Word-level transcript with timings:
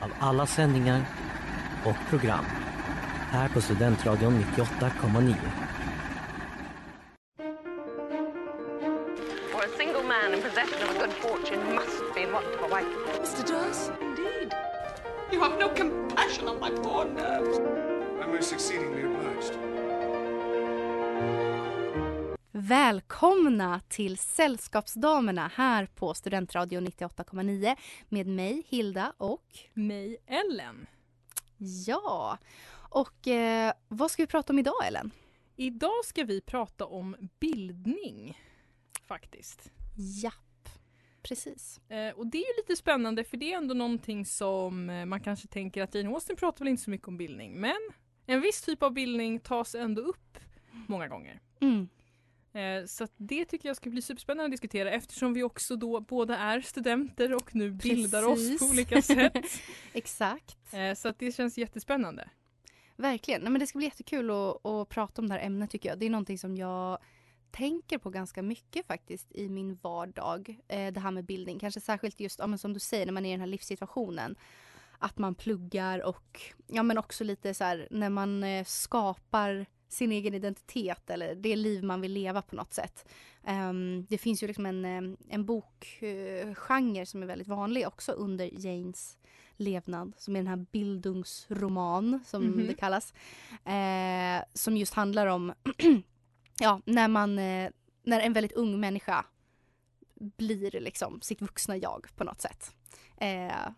av 0.00 0.10
alla 0.18 0.46
sändningar 0.46 1.04
och 1.84 1.96
program 2.10 2.44
här 3.30 3.48
på 3.48 3.60
Studentradion 3.60 4.44
98,9. 4.56 5.34
For 9.52 9.60
a 9.64 9.68
single 9.78 10.02
man 10.02 10.34
in 10.34 10.42
possession 10.42 10.82
of 10.82 10.96
a 10.96 10.98
good 10.98 11.12
fortune 11.12 11.74
must 11.74 12.14
be 12.14 12.26
want 12.32 12.46
of 12.46 12.62
a 12.62 12.68
wife. 12.74 12.88
Mr. 13.20 13.42
Darcy, 13.48 13.92
indeed. 14.00 14.54
You 15.32 15.40
have 15.40 15.58
no 15.58 15.68
compassion 15.68 16.48
on 16.48 16.60
my 16.60 16.70
poor 16.70 17.04
nerves. 17.04 17.58
I'm 18.22 18.30
most 18.32 18.52
Välkomna 22.68 23.80
till 23.88 24.18
Sällskapsdamerna 24.18 25.50
här 25.54 25.86
på 25.86 26.14
Studentradion 26.14 26.86
98,9 26.86 27.76
med 28.08 28.26
mig 28.26 28.62
Hilda 28.68 29.12
och 29.16 29.58
mig 29.74 30.16
Ellen. 30.26 30.86
Ja, 31.86 32.38
och 32.90 33.28
eh, 33.28 33.72
vad 33.88 34.10
ska 34.10 34.22
vi 34.22 34.26
prata 34.26 34.52
om 34.52 34.58
idag 34.58 34.86
Ellen? 34.86 35.10
Idag 35.56 36.04
ska 36.04 36.24
vi 36.24 36.40
prata 36.40 36.86
om 36.86 37.16
bildning 37.40 38.38
faktiskt. 39.08 39.72
Japp, 40.22 40.68
precis. 41.22 41.80
Eh, 41.88 42.14
och 42.14 42.26
det 42.26 42.38
är 42.38 42.46
ju 42.46 42.62
lite 42.62 42.76
spännande 42.76 43.24
för 43.24 43.36
det 43.36 43.52
är 43.52 43.56
ändå 43.56 43.74
någonting 43.74 44.24
som 44.24 44.90
eh, 44.90 45.04
man 45.06 45.20
kanske 45.20 45.48
tänker 45.48 45.82
att 45.82 45.94
Jane 45.94 46.08
Austen 46.08 46.36
pratar 46.36 46.58
väl 46.58 46.68
inte 46.68 46.82
så 46.82 46.90
mycket 46.90 47.08
om 47.08 47.16
bildning 47.16 47.60
men 47.60 47.78
en 48.26 48.40
viss 48.40 48.62
typ 48.62 48.82
av 48.82 48.92
bildning 48.92 49.40
tas 49.40 49.74
ändå 49.74 50.02
upp 50.02 50.38
många 50.86 51.08
gånger. 51.08 51.40
Mm. 51.60 51.88
Eh, 52.56 52.84
Så 52.86 53.06
det 53.16 53.44
tycker 53.44 53.68
jag 53.68 53.76
ska 53.76 53.90
bli 53.90 54.02
superspännande 54.02 54.44
att 54.44 54.50
diskutera 54.50 54.90
eftersom 54.90 55.34
vi 55.34 55.42
också 55.42 55.76
då 55.76 56.00
båda 56.00 56.36
är 56.38 56.60
studenter 56.60 57.34
och 57.34 57.54
nu 57.54 57.70
bildar 57.70 58.22
oss 58.22 58.58
på 58.58 58.64
olika 58.64 59.02
sätt. 59.02 59.36
Exakt. 59.92 60.56
Eh, 60.72 60.94
Så 60.94 61.12
det 61.18 61.32
känns 61.32 61.58
jättespännande. 61.58 62.28
Verkligen. 62.96 63.40
Nej, 63.42 63.50
men 63.50 63.60
det 63.60 63.66
ska 63.66 63.78
bli 63.78 63.86
jättekul 63.86 64.30
att, 64.30 64.66
att 64.66 64.88
prata 64.88 65.22
om 65.22 65.28
det 65.28 65.34
här 65.34 65.46
ämnet 65.46 65.70
tycker 65.70 65.88
jag. 65.88 65.98
Det 65.98 66.06
är 66.06 66.10
någonting 66.10 66.38
som 66.38 66.56
jag 66.56 66.98
tänker 67.50 67.98
på 67.98 68.10
ganska 68.10 68.42
mycket 68.42 68.86
faktiskt 68.86 69.32
i 69.32 69.48
min 69.48 69.74
vardag. 69.82 70.58
Eh, 70.68 70.92
det 70.92 71.00
här 71.00 71.10
med 71.10 71.24
bildning. 71.24 71.58
Kanske 71.58 71.80
särskilt 71.80 72.20
just 72.20 72.38
ja, 72.38 72.58
som 72.58 72.72
du 72.72 72.80
säger 72.80 73.06
när 73.06 73.12
man 73.12 73.24
är 73.24 73.28
i 73.28 73.32
den 73.32 73.40
här 73.40 73.46
livssituationen. 73.46 74.36
Att 74.98 75.18
man 75.18 75.34
pluggar 75.34 76.04
och 76.04 76.40
ja, 76.66 76.82
men 76.82 76.98
också 76.98 77.24
lite 77.24 77.54
så 77.54 77.64
här 77.64 77.88
när 77.90 78.10
man 78.10 78.44
skapar 78.64 79.66
sin 79.88 80.12
egen 80.12 80.34
identitet 80.34 81.10
eller 81.10 81.34
det 81.34 81.56
liv 81.56 81.84
man 81.84 82.00
vill 82.00 82.12
leva 82.12 82.42
på 82.42 82.56
något 82.56 82.72
sätt. 82.72 83.04
Ehm, 83.44 84.06
det 84.08 84.18
finns 84.18 84.42
ju 84.42 84.46
liksom 84.46 84.66
en, 84.66 84.84
eh, 84.84 85.16
en 85.28 85.44
bokgenre 85.44 87.06
som 87.06 87.22
är 87.22 87.26
väldigt 87.26 87.48
vanlig 87.48 87.86
också 87.86 88.12
under 88.12 88.66
Janes 88.66 89.18
levnad 89.56 90.12
som 90.18 90.36
är 90.36 90.40
den 90.40 90.46
här 90.46 90.66
bildungsroman 90.72 92.20
som 92.26 92.44
Mhm. 92.46 92.66
det 92.66 92.74
kallas. 92.74 93.14
Eh, 93.64 94.44
som 94.54 94.76
just 94.76 94.94
handlar 94.94 95.26
om 95.26 95.52
ja, 96.60 96.80
när 96.84 97.08
man 97.08 97.38
eh, 97.38 97.70
när 98.02 98.20
en 98.20 98.32
väldigt 98.32 98.52
ung 98.52 98.80
människa 98.80 99.24
blir 100.14 100.80
liksom 100.80 101.20
sitt 101.20 101.40
vuxna 101.42 101.76
jag 101.76 102.06
på 102.16 102.24
något 102.24 102.40
sätt. 102.40 102.70
Eh, 103.20 103.26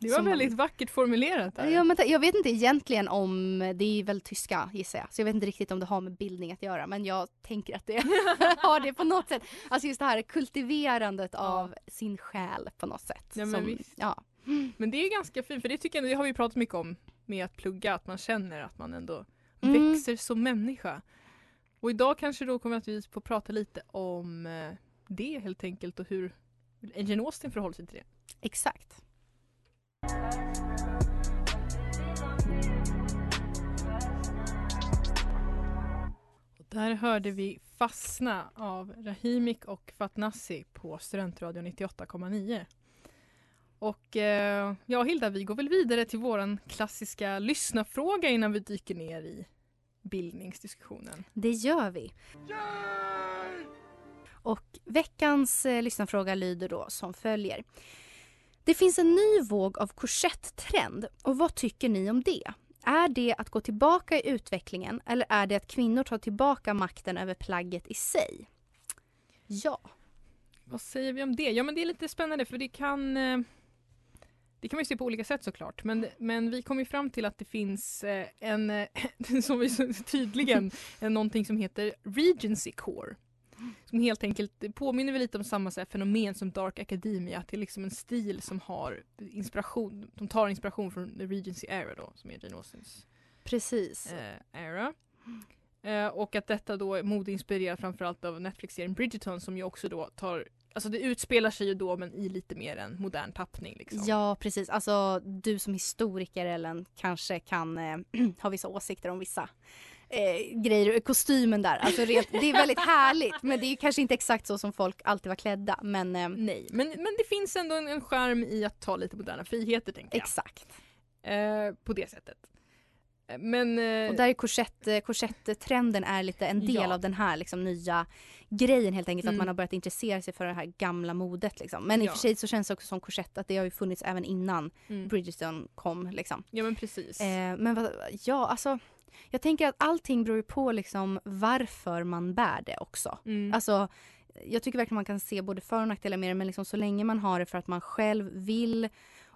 Det 0.00 0.08
var 0.08 0.14
som 0.16 0.24
man- 0.24 0.30
väldigt 0.38 0.52
vackert 0.52 0.90
formulerat 0.90 1.54
där. 1.56 1.66
Ja, 1.70 1.84
men 1.84 1.96
jag 2.06 2.18
vet 2.20 2.34
inte 2.34 2.48
egentligen 2.50 3.08
om, 3.08 3.58
det 3.74 3.84
är 4.00 4.04
väl 4.04 4.20
tyska 4.20 4.70
gissar 4.72 4.98
jag, 4.98 5.12
så 5.14 5.20
jag 5.20 5.24
vet 5.24 5.34
inte 5.34 5.46
riktigt 5.46 5.70
om 5.70 5.80
det 5.80 5.86
har 5.86 6.00
med 6.00 6.12
bildning 6.16 6.52
att 6.52 6.62
göra 6.62 6.86
men 6.86 7.04
jag 7.04 7.28
tänker 7.42 7.76
att 7.76 7.86
det 7.86 7.96
har 8.58 8.80
det 8.80 8.92
på 8.94 9.04
något 9.04 9.28
sätt. 9.28 9.42
Alltså 9.68 9.88
just 9.88 9.98
det 9.98 10.04
här 10.04 10.22
kultiverandet 10.22 11.34
av 11.34 11.74
sin 11.86 12.18
själ 12.18 12.70
på 12.78 12.86
något 12.86 13.00
sätt. 13.00 13.32
Ja, 13.34 13.44
men 13.46 13.64
som, 13.64 13.78
ja. 13.96 14.22
Men 14.76 14.90
det 14.90 14.96
är 15.06 15.10
ganska 15.10 15.42
fint 15.42 15.62
för 15.62 15.68
det 15.68 15.78
tycker 15.78 15.98
jag, 16.02 16.10
det 16.10 16.14
har 16.14 16.24
vi 16.24 16.32
pratat 16.34 16.56
mycket 16.56 16.74
om 16.74 16.96
med 17.26 17.44
att 17.44 17.56
plugga, 17.56 17.94
att 17.94 18.06
man 18.06 18.18
känner 18.18 18.62
att 18.62 18.78
man 18.78 18.94
ändå 18.94 19.24
Mm. 19.60 19.92
växer 19.92 20.16
som 20.16 20.42
människa. 20.42 21.02
Och 21.80 21.90
idag 21.90 22.18
kanske 22.18 22.44
då 22.44 22.58
kommer 22.58 22.76
att 22.76 22.88
vi 22.88 23.02
få 23.02 23.20
prata 23.20 23.52
lite 23.52 23.82
om 23.86 24.46
eh, 24.46 24.72
det 25.08 25.38
helt 25.38 25.64
enkelt 25.64 26.00
och 26.00 26.06
hur 26.08 26.36
Jane 26.94 27.22
Austen 27.22 27.50
förhåller 27.50 27.74
sig 27.74 27.86
till 27.86 27.96
det. 27.98 28.04
Exakt. 28.46 29.02
Och 36.58 36.64
där 36.68 36.94
hörde 36.94 37.30
vi 37.30 37.58
Fastna 37.76 38.50
av 38.54 38.94
Rahimik 38.98 39.64
och 39.64 39.92
Fatnassi 39.96 40.64
på 40.72 40.98
Studentradion 40.98 41.66
98,9. 41.66 42.64
Och 43.78 44.16
eh, 44.16 44.74
ja 44.86 45.02
Hilda, 45.02 45.30
vi 45.30 45.44
går 45.44 45.54
väl 45.54 45.68
vidare 45.68 46.04
till 46.04 46.18
våran 46.18 46.60
klassiska 46.68 47.38
lyssnarfråga 47.38 48.28
innan 48.28 48.52
vi 48.52 48.60
dyker 48.60 48.94
ner 48.94 49.22
i 49.22 49.46
bildningsdiskussionen. 50.02 51.24
Det 51.32 51.50
gör 51.50 51.90
vi. 51.90 52.12
Och 54.30 54.78
veckans 54.84 55.66
eh, 55.66 55.82
lyssnarfråga 55.82 56.34
lyder 56.34 56.68
då 56.68 56.86
som 56.88 57.14
följer. 57.14 57.64
Det 58.68 58.74
finns 58.74 58.98
en 58.98 59.14
ny 59.14 59.40
våg 59.42 59.78
av 59.78 59.86
korsetttrend 59.86 61.06
och 61.22 61.38
vad 61.38 61.54
tycker 61.54 61.88
ni 61.88 62.10
om 62.10 62.22
det? 62.22 62.42
Är 62.84 63.08
det 63.08 63.34
att 63.38 63.50
gå 63.50 63.60
tillbaka 63.60 64.18
i 64.18 64.28
utvecklingen 64.28 65.00
eller 65.06 65.26
är 65.28 65.46
det 65.46 65.54
att 65.54 65.66
kvinnor 65.66 66.04
tar 66.04 66.18
tillbaka 66.18 66.74
makten 66.74 67.16
över 67.16 67.34
plagget 67.34 67.86
i 67.86 67.94
sig? 67.94 68.50
Ja. 69.46 69.80
Vad 70.64 70.80
säger 70.80 71.12
vi 71.12 71.22
om 71.22 71.36
det? 71.36 71.50
Ja 71.50 71.62
men 71.62 71.74
det 71.74 71.82
är 71.82 71.86
lite 71.86 72.08
spännande 72.08 72.44
för 72.44 72.58
det 72.58 72.68
kan 72.68 73.16
eh, 73.16 73.38
Det 74.60 74.68
kan 74.68 74.76
man 74.76 74.80
ju 74.80 74.84
se 74.84 74.96
på 74.96 75.04
olika 75.04 75.24
sätt 75.24 75.44
såklart 75.44 75.84
men, 75.84 76.06
men 76.18 76.50
vi 76.50 76.62
kom 76.62 76.78
ju 76.78 76.84
fram 76.84 77.10
till 77.10 77.24
att 77.24 77.38
det 77.38 77.44
finns 77.44 78.04
eh, 78.04 78.26
en, 78.40 78.70
eh, 78.70 78.88
som 79.42 79.58
vi 79.58 79.94
tydligen, 79.94 80.70
en 81.00 81.14
någonting 81.14 81.44
som 81.44 81.56
heter 81.56 81.94
Regency 82.02 82.72
Core. 82.72 83.16
Som 83.84 84.00
helt 84.00 84.22
enkelt 84.22 84.74
påminner 84.74 85.12
väl 85.12 85.20
lite 85.22 85.38
om 85.38 85.44
samma 85.44 85.70
här, 85.76 85.84
fenomen 85.84 86.34
som 86.34 86.50
Dark 86.50 86.78
Academia. 86.78 87.38
Att 87.38 87.48
det 87.48 87.56
är 87.56 87.58
liksom 87.58 87.84
en 87.84 87.90
stil 87.90 88.42
som 88.42 88.60
har 88.60 89.02
inspiration, 89.18 90.10
de 90.14 90.28
tar 90.28 90.48
inspiration 90.48 90.90
från 90.90 91.18
the 91.18 91.26
Regency 91.26 91.66
era 91.70 91.94
då 91.94 92.12
som 92.14 92.30
är 92.30 92.38
Jane 92.42 92.56
Austens 92.56 93.06
Precis. 93.44 94.12
eh, 94.12 94.66
era. 94.66 94.92
Eh, 95.82 96.06
och 96.06 96.36
att 96.36 96.46
detta 96.46 96.76
då 96.76 96.94
är 96.94 97.02
modeinspirerat 97.02 97.80
framförallt 97.80 98.24
av 98.24 98.40
Netflix-serien 98.40 98.92
Bridgerton 98.92 99.40
som 99.40 99.56
ju 99.56 99.62
också 99.62 99.88
då 99.88 100.10
tar 100.14 100.48
Alltså 100.72 100.88
det 100.88 101.00
utspelar 101.00 101.50
sig 101.50 101.66
ju 101.66 101.74
då 101.74 101.96
men 101.96 102.14
i 102.14 102.28
lite 102.28 102.54
mer 102.54 102.76
en 102.76 103.00
modern 103.00 103.32
tappning 103.32 103.76
liksom. 103.78 104.04
Ja, 104.06 104.36
precis. 104.40 104.68
Alltså 104.68 105.20
du 105.24 105.58
som 105.58 105.72
historiker 105.72 106.46
Ellen 106.46 106.86
kanske 106.96 107.40
kan 107.40 107.78
eh, 107.78 107.98
ha 108.40 108.50
vissa 108.50 108.68
åsikter 108.68 109.08
om 109.08 109.18
vissa 109.18 109.48
eh, 110.08 110.60
grejer. 110.64 111.00
Kostymen 111.00 111.62
där, 111.62 111.76
alltså 111.76 112.02
rent, 112.04 112.28
det 112.32 112.50
är 112.50 112.52
väldigt 112.52 112.78
härligt 112.80 113.42
men 113.42 113.60
det 113.60 113.66
är 113.66 113.76
kanske 113.76 114.02
inte 114.02 114.14
exakt 114.14 114.46
så 114.46 114.58
som 114.58 114.72
folk 114.72 115.00
alltid 115.04 115.28
var 115.28 115.36
klädda. 115.36 115.78
Men 115.82 116.16
eh, 116.16 116.28
Nej, 116.28 116.66
men, 116.70 116.88
men 116.88 117.14
det 117.18 117.24
finns 117.28 117.56
ändå 117.56 117.74
en, 117.74 117.88
en 117.88 118.00
charm 118.00 118.44
i 118.44 118.64
att 118.64 118.80
ta 118.80 118.96
lite 118.96 119.16
moderna 119.16 119.44
friheter 119.44 119.92
tänker 119.92 120.18
jag. 120.18 120.22
exakt. 120.24 120.66
Eh, 121.22 121.74
på 121.84 121.92
det 121.92 122.10
sättet. 122.10 122.36
Eh, 123.30 123.38
Men... 123.38 123.78
Eh, 123.78 124.10
Och 124.10 124.16
där 124.16 124.28
är 124.28 124.34
korsett, 124.34 124.86
eh, 124.86 124.98
korsetttrenden 125.00 126.04
är 126.04 126.22
lite 126.22 126.46
en 126.46 126.60
del 126.60 126.74
Ja. 126.74 126.94
av 126.94 127.00
den 127.00 127.14
här 127.14 127.36
liksom, 127.36 127.64
nya 127.64 128.06
grejen 128.50 128.94
helt 128.94 129.08
enkelt. 129.08 129.26
Att 129.26 129.32
Mm. 129.32 129.38
man 129.38 129.48
har 129.48 129.54
börjat 129.54 129.72
intressera 129.72 130.22
sig 130.22 130.34
för 130.34 130.44
det 130.46 130.52
här 130.52 130.72
gamla 130.78 131.14
modet. 131.14 131.60
Liksom. 131.60 131.84
Men 131.86 132.02
i 132.02 132.04
Ja. 132.04 132.10
och 132.10 132.16
för 132.16 132.20
sig 132.20 132.36
så 132.36 132.46
känns 132.46 132.68
det 132.68 132.74
också 132.74 132.86
som 132.86 133.00
korsett 133.00 133.38
att 133.38 133.48
det 133.48 133.56
har 133.56 133.64
ju 133.64 133.70
funnits 133.70 134.02
även 134.02 134.24
innan 134.24 134.70
mm. 134.88 135.08
Bridgerton 135.08 135.68
kom. 135.74 136.10
Liksom. 136.10 136.42
Ja 136.50 136.64
men 136.64 136.74
precis. 136.74 137.20
Eh, 137.20 137.56
men 137.56 137.74
vad, 137.74 137.90
ja 138.24 138.46
alltså 138.48 138.78
Jag 139.30 139.40
tänker 139.42 139.68
att 139.68 139.74
allting 139.78 140.24
beror 140.24 140.42
på 140.42 140.72
liksom 140.72 141.20
varför 141.24 142.04
man 142.04 142.34
bär 142.34 142.62
det 142.66 142.76
också. 142.80 143.18
Mm. 143.26 143.54
Alltså, 143.54 143.88
jag 144.44 144.62
tycker 144.62 144.78
verkligen 144.78 144.94
man 144.94 145.04
kan 145.04 145.20
se 145.20 145.42
både 145.42 145.60
för 145.60 145.80
och 145.82 145.88
nackdelar 145.88 146.16
med 146.16 146.30
det 146.30 146.34
men 146.34 146.46
liksom 146.46 146.64
så 146.64 146.76
länge 146.76 147.04
man 147.04 147.18
har 147.18 147.38
det 147.38 147.46
för 147.46 147.58
att 147.58 147.66
man 147.66 147.80
själv 147.80 148.30
vill 148.34 148.88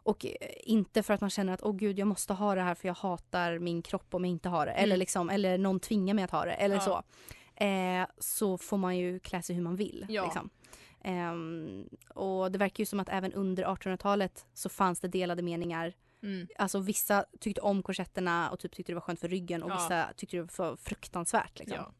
och 0.04 0.26
eh, 0.26 0.32
inte 0.62 1.02
för 1.02 1.14
att 1.14 1.20
man 1.20 1.30
känner 1.30 1.52
att 1.52 1.62
åh 1.62 1.76
gud 1.76 1.98
jag 1.98 2.08
måste 2.08 2.32
ha 2.32 2.54
det 2.54 2.60
här 2.62 2.74
för 2.74 2.88
jag 2.88 2.94
hatar 2.94 3.58
min 3.58 3.82
kropp 3.82 4.14
om 4.14 4.24
jag 4.24 4.30
inte 4.30 4.48
har 4.48 4.66
det. 4.66 4.72
Eller, 4.72 4.94
Mm. 4.94 4.98
liksom, 4.98 5.30
eller 5.30 5.58
någon 5.58 5.80
tvingar 5.80 6.14
mig 6.14 6.24
att 6.24 6.30
ha 6.30 6.44
det. 6.44 6.52
Eller 6.52 6.74
Ja. 6.74 6.80
så. 6.80 7.02
Eh, 7.64 8.06
så 8.18 8.58
får 8.58 8.76
man 8.76 8.96
ju 8.96 9.18
klä 9.18 9.42
sig 9.42 9.56
hur 9.56 9.62
man 9.62 9.76
vill. 9.76 10.06
Ja. 10.08 10.24
Liksom. 10.24 10.50
Ehm, 11.04 11.88
och 12.14 12.52
det 12.52 12.58
verkar 12.58 12.80
ju 12.82 12.86
som 12.86 13.00
att 13.00 13.08
även 13.08 13.32
under 13.32 13.64
1800-talet 13.64 14.46
så 14.54 14.68
fanns 14.68 15.00
det 15.00 15.08
delade 15.08 15.42
meningar. 15.42 15.92
Mm. 16.22 16.46
Alltså 16.58 16.78
vissa 16.80 17.24
tyckte 17.40 17.60
om 17.60 17.82
korsetterna 17.82 18.50
och 18.50 18.58
typ 18.58 18.72
tyckte 18.72 18.92
det 18.92 18.94
var 18.94 19.00
skönt 19.00 19.20
för 19.20 19.28
ryggen 19.28 19.62
och 19.62 19.70
Ja. 19.70 19.74
vissa 19.74 20.12
tyckte 20.16 20.36
det 20.36 20.58
var 20.58 20.76
fruktansvärt. 20.76 21.58
Liksom. 21.58 21.76
Ja. 21.78 21.94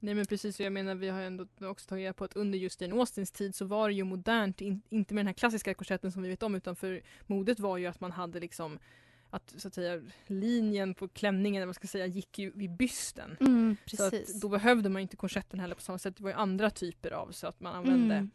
Nej 0.00 0.14
men 0.14 0.26
precis, 0.26 0.60
jag 0.60 0.72
menar 0.72 0.94
vi 0.94 1.08
har 1.08 1.20
ändå 1.20 1.46
också 1.60 1.88
tagit 1.88 2.02
reda 2.02 2.12
på 2.12 2.24
att 2.24 2.36
under 2.36 2.58
just 2.58 2.80
Jane 2.80 2.94
Austens 2.94 3.30
tid 3.32 3.54
så 3.54 3.64
var 3.64 3.88
det 3.88 3.94
ju 3.94 4.04
modernt, 4.04 4.60
in, 4.60 4.82
inte 4.88 5.14
med 5.14 5.20
den 5.20 5.26
här 5.26 5.34
klassiska 5.34 5.74
korsetten 5.74 6.12
som 6.12 6.22
vi 6.22 6.28
vet 6.28 6.42
om 6.42 6.54
utan 6.54 6.76
för 6.76 7.02
modet 7.26 7.60
var 7.60 7.76
ju 7.78 7.86
att 7.86 8.00
man 8.00 8.12
hade 8.12 8.40
liksom 8.40 8.78
att 9.30 9.54
så 9.56 9.68
att 9.68 9.74
säga 9.74 10.02
linjen 10.26 10.94
på 10.94 11.08
klänningen, 11.08 11.60
eller 11.62 11.66
vad 11.66 11.74
ska 11.76 11.86
säga, 11.88 12.06
gick 12.06 12.38
ju 12.38 12.50
vid 12.54 12.76
bysten. 12.76 13.36
Mm, 13.40 13.76
Så 13.86 14.04
att 14.06 14.40
då 14.40 14.48
behövde 14.48 14.88
man 14.88 15.02
inte 15.02 15.16
korsetten 15.16 15.60
heller 15.60 15.74
på 15.74 15.80
samma 15.80 15.98
sätt. 15.98 16.16
Det 16.16 16.22
var 16.22 16.30
ju 16.30 16.36
andra 16.36 16.70
typer 16.70 17.10
av 17.10 17.30
så 17.32 17.46
att 17.46 17.60
man 17.60 17.74
använde. 17.74 18.14
Mm. 18.14 18.30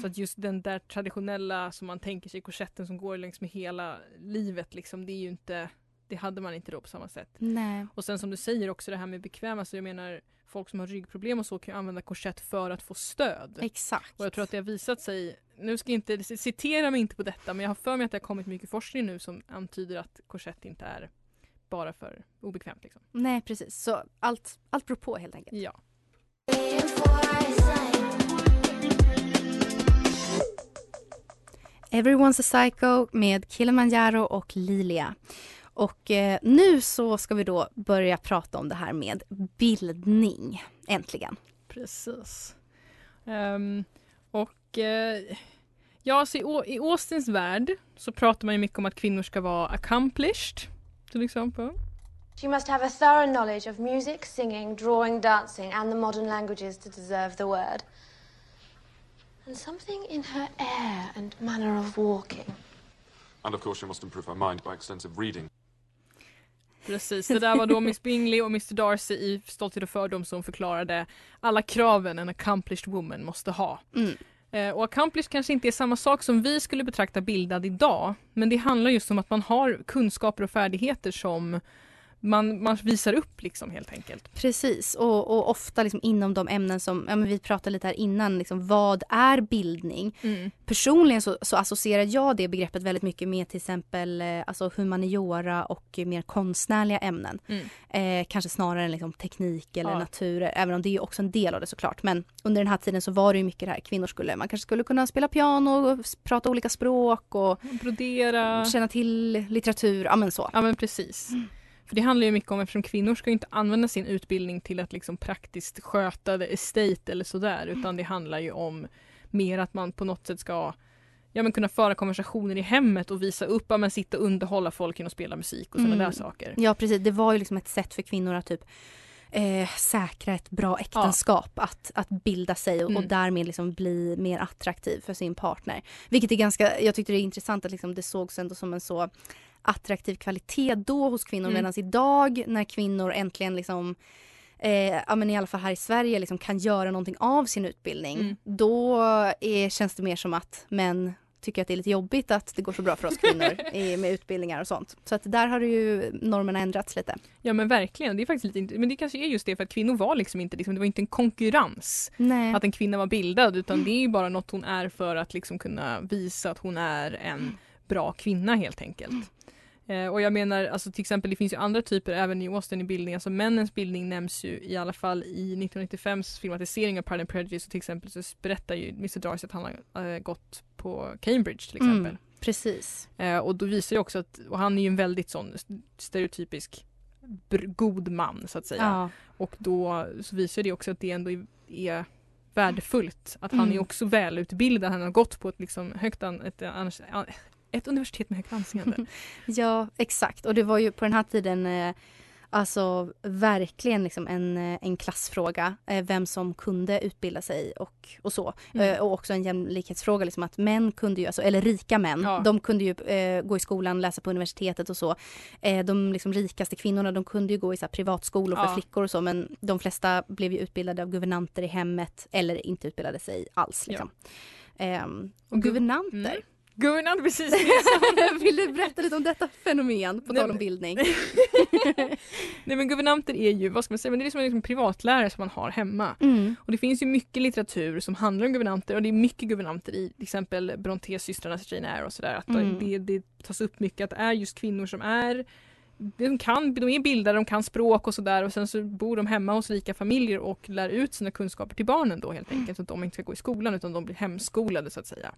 Så 0.00 0.06
att 0.06 0.18
just 0.18 0.42
den 0.42 0.62
där 0.62 0.78
traditionella 0.78 1.72
som 1.72 1.86
man 1.86 2.00
tänker 2.00 2.30
sig 2.30 2.40
korsetten 2.40 2.86
som 2.86 2.96
går 2.96 3.16
längs 3.16 3.40
med 3.40 3.50
hela 3.50 3.98
livet 4.18 4.74
liksom, 4.74 5.06
det 5.06 5.12
är 5.12 5.16
ju 5.16 5.28
inte 5.28 5.68
det 6.08 6.16
hade 6.16 6.40
man 6.40 6.54
inte 6.54 6.70
då 6.70 6.80
på 6.80 6.88
samma 6.88 7.08
sätt. 7.08 7.28
Nej. 7.38 7.86
Och 7.94 8.04
sen 8.04 8.18
som 8.18 8.30
du 8.30 8.36
säger 8.36 8.70
också 8.70 8.90
det 8.90 8.96
här 8.96 9.06
med 9.06 9.20
bekväma, 9.20 9.64
så 9.64 9.76
jag 9.76 9.84
menar 9.84 10.20
folk 10.46 10.68
som 10.70 10.80
har 10.80 10.86
ryggproblem 10.86 11.38
och 11.38 11.46
så 11.46 11.58
kan 11.58 11.74
ju 11.74 11.78
använda 11.78 12.02
korsett 12.02 12.40
för 12.40 12.70
att 12.70 12.82
få 12.82 12.94
stöd. 12.94 13.58
Exakt. 13.62 14.20
Och 14.20 14.26
jag 14.26 14.32
tror 14.32 14.44
att 14.44 14.50
det 14.50 14.56
har 14.56 14.64
visat 14.64 15.00
sig, 15.00 15.36
nu 15.58 15.78
ska 15.78 15.92
jag 15.92 15.98
inte, 15.98 16.24
citera 16.24 16.90
mig 16.90 17.00
inte 17.00 17.16
på 17.16 17.22
detta, 17.22 17.54
men 17.54 17.62
jag 17.62 17.70
har 17.70 17.74
för 17.74 17.96
mig 17.96 18.04
att 18.04 18.10
det 18.10 18.14
har 18.16 18.20
kommit 18.20 18.46
mycket 18.46 18.70
forskning 18.70 19.06
nu 19.06 19.18
som 19.18 19.42
antyder 19.48 19.96
att 19.96 20.20
korsett 20.26 20.64
inte 20.64 20.84
är 20.84 21.10
bara 21.68 21.92
för 21.92 22.24
obekvämt. 22.40 22.84
Liksom. 22.84 23.02
Nej 23.12 23.40
precis, 23.40 23.82
så 23.82 24.02
allt, 24.20 24.58
allt 24.70 24.86
beror 24.86 24.96
på 24.96 25.16
helt 25.16 25.34
enkelt. 25.34 25.62
Ja. 25.62 25.80
Everyone's 31.90 32.40
a 32.40 32.42
Psycho 32.42 33.06
med 33.12 33.46
Kilimanjaro 33.48 34.22
och 34.22 34.56
Lilia. 34.56 35.14
Och 35.74 36.10
eh, 36.10 36.38
nu 36.42 36.80
så 36.80 37.18
ska 37.18 37.34
vi 37.34 37.44
då 37.44 37.68
börja 37.74 38.16
prata 38.16 38.58
om 38.58 38.68
det 38.68 38.74
här 38.74 38.92
med 38.92 39.22
bildning. 39.58 40.62
Äntligen. 40.88 41.36
Precis. 41.68 42.54
Ehm, 43.26 43.84
och 44.30 44.78
eh, 44.78 45.36
ja, 46.02 46.26
så 46.26 46.38
i, 46.38 46.42
Au- 46.42 46.64
i 46.66 46.78
Austins 46.78 47.28
värld 47.28 47.70
så 47.96 48.12
pratar 48.12 48.46
man 48.46 48.54
ju 48.54 48.58
mycket 48.58 48.78
om 48.78 48.86
att 48.86 48.94
kvinnor 48.94 49.22
ska 49.22 49.40
vara 49.40 49.66
accomplished. 49.66 50.68
Till 51.12 51.22
exempel. 51.22 51.70
She 52.40 52.48
must 52.48 52.68
have 52.68 52.86
a 52.86 52.90
thorough 52.98 53.32
knowledge 53.32 53.66
of 53.70 53.78
music, 53.78 54.24
singing, 54.24 54.76
drawing, 54.76 55.20
dancing, 55.20 55.72
and 55.72 55.90
the 55.92 55.96
modern 55.98 56.26
languages 56.26 56.78
to 56.78 56.88
deserve 56.90 57.30
the 57.36 57.44
word. 57.44 57.82
And 59.46 59.56
something 59.56 60.06
in 60.08 60.22
her 60.22 60.48
air 60.58 61.10
and 61.14 61.40
manner 61.40 61.78
of 61.78 61.98
walking. 61.98 62.54
And 63.42 63.54
of 63.54 63.60
course, 63.60 63.80
she 63.80 63.86
must 63.86 64.02
improve 64.02 64.26
her 64.26 64.34
mind 64.34 64.62
by 64.64 64.74
extensive 64.74 65.20
reading. 65.20 65.48
Precis, 66.86 67.28
det 67.28 67.38
där 67.38 67.56
var 67.56 67.66
då 67.66 67.80
Miss 67.80 68.02
Bingley 68.02 68.40
och 68.40 68.46
Mr 68.46 68.74
Darcy 68.74 69.14
i 69.14 69.42
Stolthet 69.46 69.82
och 69.82 69.90
fördom 69.90 70.24
som 70.24 70.42
förklarade 70.42 71.06
alla 71.40 71.62
kraven 71.62 72.18
en 72.18 72.28
accomplished 72.28 72.92
woman 72.94 73.24
måste 73.24 73.50
ha. 73.50 73.80
Mm. 73.94 74.16
Eh, 74.50 74.70
och 74.70 74.84
accomplished 74.84 75.30
kanske 75.30 75.52
inte 75.52 75.68
är 75.68 75.72
samma 75.72 75.96
sak 75.96 76.22
som 76.22 76.42
vi 76.42 76.60
skulle 76.60 76.84
betrakta 76.84 77.20
bildad 77.20 77.66
idag. 77.66 78.14
Men 78.32 78.48
det 78.48 78.56
handlar 78.56 78.90
just 78.90 79.10
om 79.10 79.18
att 79.18 79.30
man 79.30 79.42
har 79.42 79.82
kunskaper 79.86 80.44
och 80.44 80.50
färdigheter 80.50 81.10
som 81.10 81.60
man, 82.20 82.62
man 82.62 82.76
visar 82.82 83.12
upp 83.12 83.42
liksom 83.42 83.70
helt 83.70 83.92
enkelt. 83.92 84.34
Precis, 84.34 84.94
och, 84.94 85.30
och 85.30 85.50
ofta 85.50 85.82
liksom 85.82 86.00
inom 86.02 86.34
de 86.34 86.48
ämnen 86.48 86.80
som 86.80 87.06
ja, 87.08 87.16
men 87.16 87.28
vi 87.28 87.38
pratade 87.38 87.70
lite 87.70 87.86
här 87.86 87.94
innan. 87.94 88.38
Liksom, 88.38 88.66
vad 88.66 89.02
är 89.08 89.40
bildning? 89.40 90.16
Personligen 90.66 91.22
så, 91.22 91.38
så 91.42 91.56
associerar 91.56 92.02
jag 92.08 92.36
det 92.36 92.48
begreppet 92.48 92.82
väldigt 92.82 93.02
mycket 93.02 93.28
med 93.28 93.48
till 93.48 93.56
exempel 93.56 94.20
eh, 94.22 94.26
alltså 94.46 94.70
humaniora 94.76 95.64
och 95.64 95.98
mer 96.06 96.22
konstnärliga 96.22 96.98
ämnen. 96.98 97.38
Mm. 97.46 98.20
Eh, 98.20 98.26
kanske 98.28 98.48
snarare 98.48 98.84
än 98.84 98.90
liksom 98.90 99.12
teknik 99.12 99.76
eller 99.76 99.90
Ja. 99.90 99.98
natur, 99.98 100.42
även 100.42 100.74
om 100.74 100.82
det 100.82 100.96
är 100.96 101.02
också 101.02 101.22
en 101.22 101.30
del 101.30 101.54
av 101.54 101.60
det 101.60 101.66
såklart. 101.66 102.02
Men 102.02 102.24
under 102.44 102.60
den 102.60 102.68
här 102.68 102.76
tiden 102.76 103.02
så 103.02 103.10
var 103.12 103.32
det 103.32 103.38
ju 103.38 103.44
mycket 103.44 103.60
det 103.66 103.72
här, 103.72 103.80
kvinnor 103.80 104.06
skulle, 104.06 104.36
man 104.36 104.48
kanske 104.48 104.62
skulle 104.62 104.84
kunna 104.84 105.06
spela 105.06 105.28
piano 105.28 105.70
och 105.70 105.98
prata 106.24 106.50
olika 106.50 106.68
språk 106.68 107.34
och 107.34 107.60
Brodera. 107.82 108.64
känna 108.64 108.88
till 108.88 109.32
litteratur, 109.48 110.04
ja 110.04 110.16
men 110.16 110.30
så. 110.30 110.50
Ja 110.52 110.62
men 110.62 110.76
precis. 110.76 111.30
För 111.86 111.94
det 111.94 112.00
handlar 112.02 112.24
ju 112.26 112.32
mycket 112.32 112.50
om, 112.50 112.60
eftersom 112.60 112.82
kvinnor 112.82 113.14
ska 113.14 113.30
inte 113.30 113.46
använda 113.50 113.88
sin 113.88 114.06
utbildning 114.06 114.60
till 114.60 114.80
att 114.80 114.92
liksom 114.92 115.16
praktiskt 115.16 115.80
sköta 115.82 116.38
the 116.38 116.52
estate 116.54 117.12
eller 117.12 117.24
sådär, 117.24 117.66
utan 117.66 117.96
det 117.96 118.02
handlar 118.02 118.38
ju 118.38 118.50
om 118.50 118.86
mer 119.30 119.58
att 119.58 119.74
man 119.74 119.92
på 119.92 120.04
något 120.04 120.26
sätt 120.26 120.40
ska 120.40 120.72
ja, 121.32 121.42
men 121.42 121.52
kunna 121.52 121.68
föra 121.68 121.94
konversationer 121.94 122.56
i 122.56 122.60
hemmet 122.60 123.10
och 123.10 123.22
visa 123.22 123.44
upp, 123.44 123.64
ja, 123.68 123.76
men 123.76 123.90
sitta 123.90 124.18
och 124.18 124.24
underhålla 124.24 124.70
folk 124.70 124.98
genom 124.98 125.06
att 125.06 125.12
spela 125.12 125.36
musik 125.36 125.74
och 125.74 125.80
sådana 125.80 125.94
Mm. 125.94 126.04
där 126.04 126.12
saker. 126.12 126.54
Ja 126.56 126.74
precis, 126.74 126.98
det 126.98 127.10
var 127.10 127.32
ju 127.32 127.38
liksom 127.38 127.56
ett 127.56 127.68
sätt 127.68 127.94
för 127.94 128.02
kvinnor 128.02 128.34
att 128.34 128.46
typ 128.46 128.64
eh, 129.30 129.68
säkra 129.76 130.34
ett 130.34 130.50
bra 130.50 130.78
äktenskap, 130.78 131.58
att, 131.58 131.90
att 131.94 132.08
bilda 132.08 132.54
sig 132.54 132.78
och, 132.78 132.84
och 132.84 132.90
Mm. 132.90 133.08
därmed 133.08 133.46
liksom 133.46 133.72
bli 133.72 134.16
mer 134.18 134.38
attraktiv 134.38 135.00
för 135.00 135.14
sin 135.14 135.34
partner. 135.34 135.82
Vilket 136.08 136.32
är 136.32 136.36
ganska, 136.36 136.80
jag 136.80 136.94
tyckte 136.94 137.12
det 137.12 137.18
är 137.18 137.22
intressant 137.22 137.64
att 137.64 137.70
liksom 137.70 137.94
det 137.94 138.02
sågs 138.02 138.38
ändå 138.38 138.54
som 138.54 138.74
en 138.74 138.80
så 138.80 139.08
attraktiv 139.66 140.14
kvalitet 140.14 140.74
då 140.74 141.08
hos 141.08 141.24
kvinnor 141.24 141.48
Mm. 141.48 141.54
medan 141.54 141.72
idag 141.76 142.44
när 142.46 142.64
kvinnor 142.64 143.12
äntligen 143.12 143.56
liksom 143.56 143.94
Eh, 144.58 145.00
ja, 145.08 145.16
men 145.16 145.30
i 145.30 145.36
alla 145.36 145.46
fall 145.46 145.60
här 145.60 145.72
i 145.72 145.76
Sverige 145.76 146.18
liksom 146.18 146.38
kan 146.38 146.58
göra 146.58 146.90
någonting 146.90 147.14
av 147.18 147.44
sin 147.44 147.64
utbildning. 147.64 148.20
Mm. 148.20 148.36
Då 148.44 149.00
är, 149.40 149.68
känns 149.68 149.94
det 149.94 150.02
mer 150.02 150.16
som 150.16 150.34
att 150.34 150.66
män 150.68 151.12
tycker 151.40 151.62
att 151.62 151.68
det 151.68 151.74
är 151.74 151.76
lite 151.76 151.90
jobbigt 151.90 152.30
att 152.30 152.52
det 152.56 152.62
går 152.62 152.72
så 152.72 152.82
bra 152.82 152.96
för 152.96 153.08
oss 153.08 153.16
kvinnor 153.16 153.56
i, 153.72 153.96
med 153.96 154.12
utbildningar 154.12 154.60
och 154.60 154.68
sånt. 154.68 154.96
Så 155.04 155.14
att 155.14 155.22
där 155.24 155.46
har 155.46 155.60
ju 155.60 156.10
normerna 156.12 156.60
ändrats 156.60 156.96
lite. 156.96 157.16
Ja 157.42 157.52
men 157.52 157.68
verkligen, 157.68 158.16
det 158.16 158.22
är 158.22 158.26
faktiskt 158.26 158.54
lite 158.54 158.78
men 158.78 158.88
det 158.88 158.96
kanske 158.96 159.18
är 159.18 159.26
just 159.26 159.46
det 159.46 159.56
för 159.56 159.64
att 159.64 159.70
kvinnor 159.70 159.96
var 159.96 160.16
liksom 160.16 160.40
inte, 160.40 160.56
liksom, 160.56 160.74
det 160.74 160.78
var 160.78 160.86
inte 160.86 161.02
en 161.02 161.06
konkurrens 161.06 162.12
Nej. 162.16 162.54
att 162.54 162.64
en 162.64 162.72
kvinna 162.72 162.98
var 162.98 163.06
bildad 163.06 163.56
utan 163.56 163.84
det 163.84 163.90
är 163.90 164.00
ju 164.00 164.08
bara 164.18 164.28
något 164.28 164.50
hon 164.50 164.64
är 164.64 164.88
för 164.88 165.16
att 165.16 165.34
liksom 165.34 165.58
kunna 165.58 166.00
visa 166.00 166.50
att 166.50 166.58
hon 166.58 166.78
är 166.78 167.12
en 167.12 167.58
bra 167.88 168.12
kvinna 168.12 168.54
helt 168.54 168.82
enkelt. 168.82 169.30
Eh, 169.88 170.06
och 170.06 170.20
jag 170.20 170.32
menar, 170.32 170.64
alltså 170.64 170.92
till 170.92 171.00
exempel 171.00 171.30
det 171.30 171.36
finns 171.36 171.52
ju 171.52 171.56
andra 171.56 171.82
typer 171.82 172.12
även 172.12 172.42
i 172.42 172.48
Austin 172.48 172.80
i 172.80 172.84
bildning, 172.84 173.14
alltså 173.14 173.30
männens 173.30 173.74
bildning 173.74 174.08
nämns 174.08 174.44
ju 174.44 174.60
i 174.62 174.76
alla 174.76 174.92
fall 174.92 175.22
i 175.24 175.56
1995s 175.56 176.40
filmatisering 176.40 176.98
av 176.98 177.02
Pride 177.02 177.20
and 177.22 177.28
Prejudice 177.28 177.64
och 177.64 177.70
till 177.70 177.78
exempel 177.78 178.10
så 178.10 178.22
berättar 178.42 178.74
ju 178.74 178.88
Mr 178.88 179.18
Darcy 179.20 179.44
att 179.46 179.52
han 179.52 179.68
har 179.92 180.04
eh, 180.04 180.18
gått 180.18 180.62
på 180.76 181.14
Cambridge 181.20 181.66
till 181.66 181.76
exempel. 181.76 181.96
Mm, 182.06 182.16
precis. 182.40 183.08
Eh, 183.16 183.38
och 183.38 183.54
då 183.56 183.66
visar 183.66 183.96
ju 183.96 184.00
också 184.00 184.18
att, 184.18 184.40
och 184.48 184.58
han 184.58 184.78
är 184.78 184.82
ju 184.82 184.88
en 184.88 184.96
väldigt 184.96 185.30
sån 185.30 185.52
stereotypisk 185.98 186.86
god 187.66 188.08
man 188.08 188.48
så 188.48 188.58
att 188.58 188.66
säga. 188.66 188.82
Ja. 188.82 189.10
Och 189.36 189.54
då 189.58 190.06
så 190.20 190.36
visar 190.36 190.62
det 190.62 190.72
också 190.72 190.90
att 190.90 191.00
det 191.00 191.10
ändå 191.10 191.30
är, 191.30 191.46
är 191.68 192.04
värdefullt. 192.54 193.36
Att 193.40 193.52
han 193.52 193.60
Mm. 193.60 193.72
är 193.72 193.80
också 193.80 194.04
välutbildad, 194.04 194.92
han 194.92 195.02
har 195.02 195.10
gått 195.10 195.40
på 195.40 195.48
ett 195.48 195.60
liksom 195.60 195.92
högt 195.92 196.22
an, 196.22 196.40
ett, 196.40 196.62
ett 197.76 197.88
universitet 197.88 198.30
med 198.30 198.36
högt 198.36 198.52
anseende. 198.52 199.06
Ja, 199.46 199.88
exakt. 199.96 200.46
Och 200.46 200.54
det 200.54 200.62
var 200.62 200.78
ju 200.78 200.92
på 200.92 201.04
den 201.04 201.12
här 201.12 201.22
tiden 201.22 201.66
eh, 201.66 201.94
alltså 202.50 203.12
verkligen 203.22 204.04
liksom 204.04 204.26
en, 204.26 204.56
eh, 204.56 204.78
en 204.82 204.96
klassfråga. 204.96 205.76
Eh, 205.86 206.04
vem 206.04 206.26
som 206.26 206.54
kunde 206.54 207.00
utbilda 207.04 207.42
sig 207.42 207.72
och, 207.72 208.08
och 208.22 208.32
så. 208.32 208.52
Mm. 208.74 208.94
Eh, 208.94 209.00
och 209.00 209.12
också 209.12 209.32
en 209.32 209.42
jämlikhetsfråga, 209.42 210.24
liksom 210.24 210.42
att 210.42 210.58
män 210.58 210.92
kunde 210.92 211.20
ju, 211.20 211.26
alltså, 211.26 211.42
eller 211.42 211.60
rika 211.60 211.98
män, 211.98 212.20
Ja. 212.22 212.40
de 212.44 212.60
kunde 212.60 212.84
ju 212.84 212.90
eh, 212.90 213.42
gå 213.42 213.56
i 213.56 213.60
skolan, 213.60 214.00
läsa 214.00 214.20
på 214.20 214.30
universitetet 214.30 214.90
och 214.90 214.96
så. 214.96 215.14
Eh, 215.60 215.84
de 215.84 216.12
liksom 216.12 216.32
rikaste 216.32 216.76
kvinnorna, 216.76 217.12
de 217.12 217.24
kunde 217.24 217.52
ju 217.52 217.58
gå 217.58 217.74
i 217.74 217.76
så 217.76 217.84
här, 217.84 217.88
privatskolor 217.90 218.56
för 218.56 218.64
Ja. 218.64 218.74
flickor 218.74 219.02
och 219.04 219.10
så, 219.10 219.20
men 219.20 219.56
de 219.60 219.78
flesta 219.78 220.22
blev 220.28 220.52
ju 220.52 220.58
utbildade 220.58 221.02
av 221.02 221.08
guvernanter 221.10 221.62
i 221.62 221.66
hemmet 221.66 222.28
eller 222.32 222.66
inte 222.66 222.88
utbildade 222.88 223.18
sig 223.18 223.46
alls. 223.54 223.86
Liksom. 223.86 224.10
Ehm, 224.78 225.32
och 225.48 225.52
Och 225.52 225.58
guv- 225.58 225.62
guvernanter. 225.62 226.18
Mm. 226.30 226.42
Guvernant, 226.78 227.22
precis. 227.22 227.54
Vill 228.42 228.56
du 228.56 228.72
berätta 228.72 229.02
lite 229.02 229.16
om 229.16 229.22
detta 229.22 229.48
fenomen 229.64 230.20
på 230.20 230.32
Nej, 230.32 230.42
tal 230.42 230.50
om 230.50 230.58
bildning? 230.58 230.96
Nej 232.64 232.76
men 232.76 232.88
guvernanter 232.88 233.34
är 233.34 233.50
ju, 233.50 233.68
vad 233.68 233.84
ska 233.84 233.92
man 233.92 233.98
säga, 233.98 234.10
men 234.10 234.18
det 234.18 234.26
är 234.26 234.30
som 234.30 234.40
en 234.40 234.44
liksom 234.44 234.62
privatlärare 234.62 235.30
som 235.30 235.42
man 235.42 235.48
har 235.48 235.70
hemma. 235.70 236.16
Mm. 236.20 236.56
Och 236.60 236.72
det 236.72 236.78
finns 236.78 237.02
ju 237.02 237.06
mycket 237.06 237.42
litteratur 237.42 238.00
som 238.00 238.14
handlar 238.14 238.46
om 238.46 238.52
guvernanter 238.52 238.94
och 238.94 239.02
det 239.02 239.08
är 239.08 239.12
mycket 239.12 239.48
guvernanter 239.48 239.92
i 239.92 240.10
till 240.10 240.22
exempel 240.22 240.72
Brontes 240.78 241.22
systrarnas 241.24 241.72
Jane 241.72 241.96
Eyre 241.96 242.04
och 242.06 242.12
sådär. 242.12 242.34
Att 242.34 242.48
Mm. 242.48 242.78
det, 242.78 242.98
det 242.98 243.22
tas 243.42 243.60
upp 243.60 243.80
mycket 243.80 244.04
att 244.04 244.10
det 244.10 244.16
är 244.16 244.32
just 244.32 244.58
kvinnor 244.58 244.86
som 244.86 245.02
är 245.02 245.44
de, 245.98 246.38
kan, 246.38 246.74
de 246.74 246.88
är 246.88 247.00
bildade, 247.00 247.38
de 247.38 247.44
kan 247.44 247.62
språk 247.62 248.06
och 248.06 248.14
sådär 248.14 248.42
och 248.42 248.52
sen 248.52 248.68
så 248.68 248.82
bor 248.82 249.16
de 249.16 249.26
hemma 249.26 249.52
hos 249.52 249.70
rika 249.70 249.94
familjer 249.94 250.38
och 250.38 250.68
lär 250.68 250.88
ut 250.88 251.14
sina 251.14 251.30
kunskaper 251.30 251.74
till 251.76 251.86
barnen 251.86 252.20
då 252.20 252.32
helt 252.32 252.52
enkelt. 252.52 252.76
Så 252.76 252.82
att 252.82 252.88
de 252.88 253.04
inte 253.04 253.14
ska 253.14 253.22
gå 253.22 253.32
i 253.32 253.36
skolan 253.36 253.74
utan 253.74 253.92
de 253.92 254.04
blir 254.04 254.14
hemskolade 254.14 254.90
så 254.90 255.00
att 255.00 255.06
säga. 255.06 255.32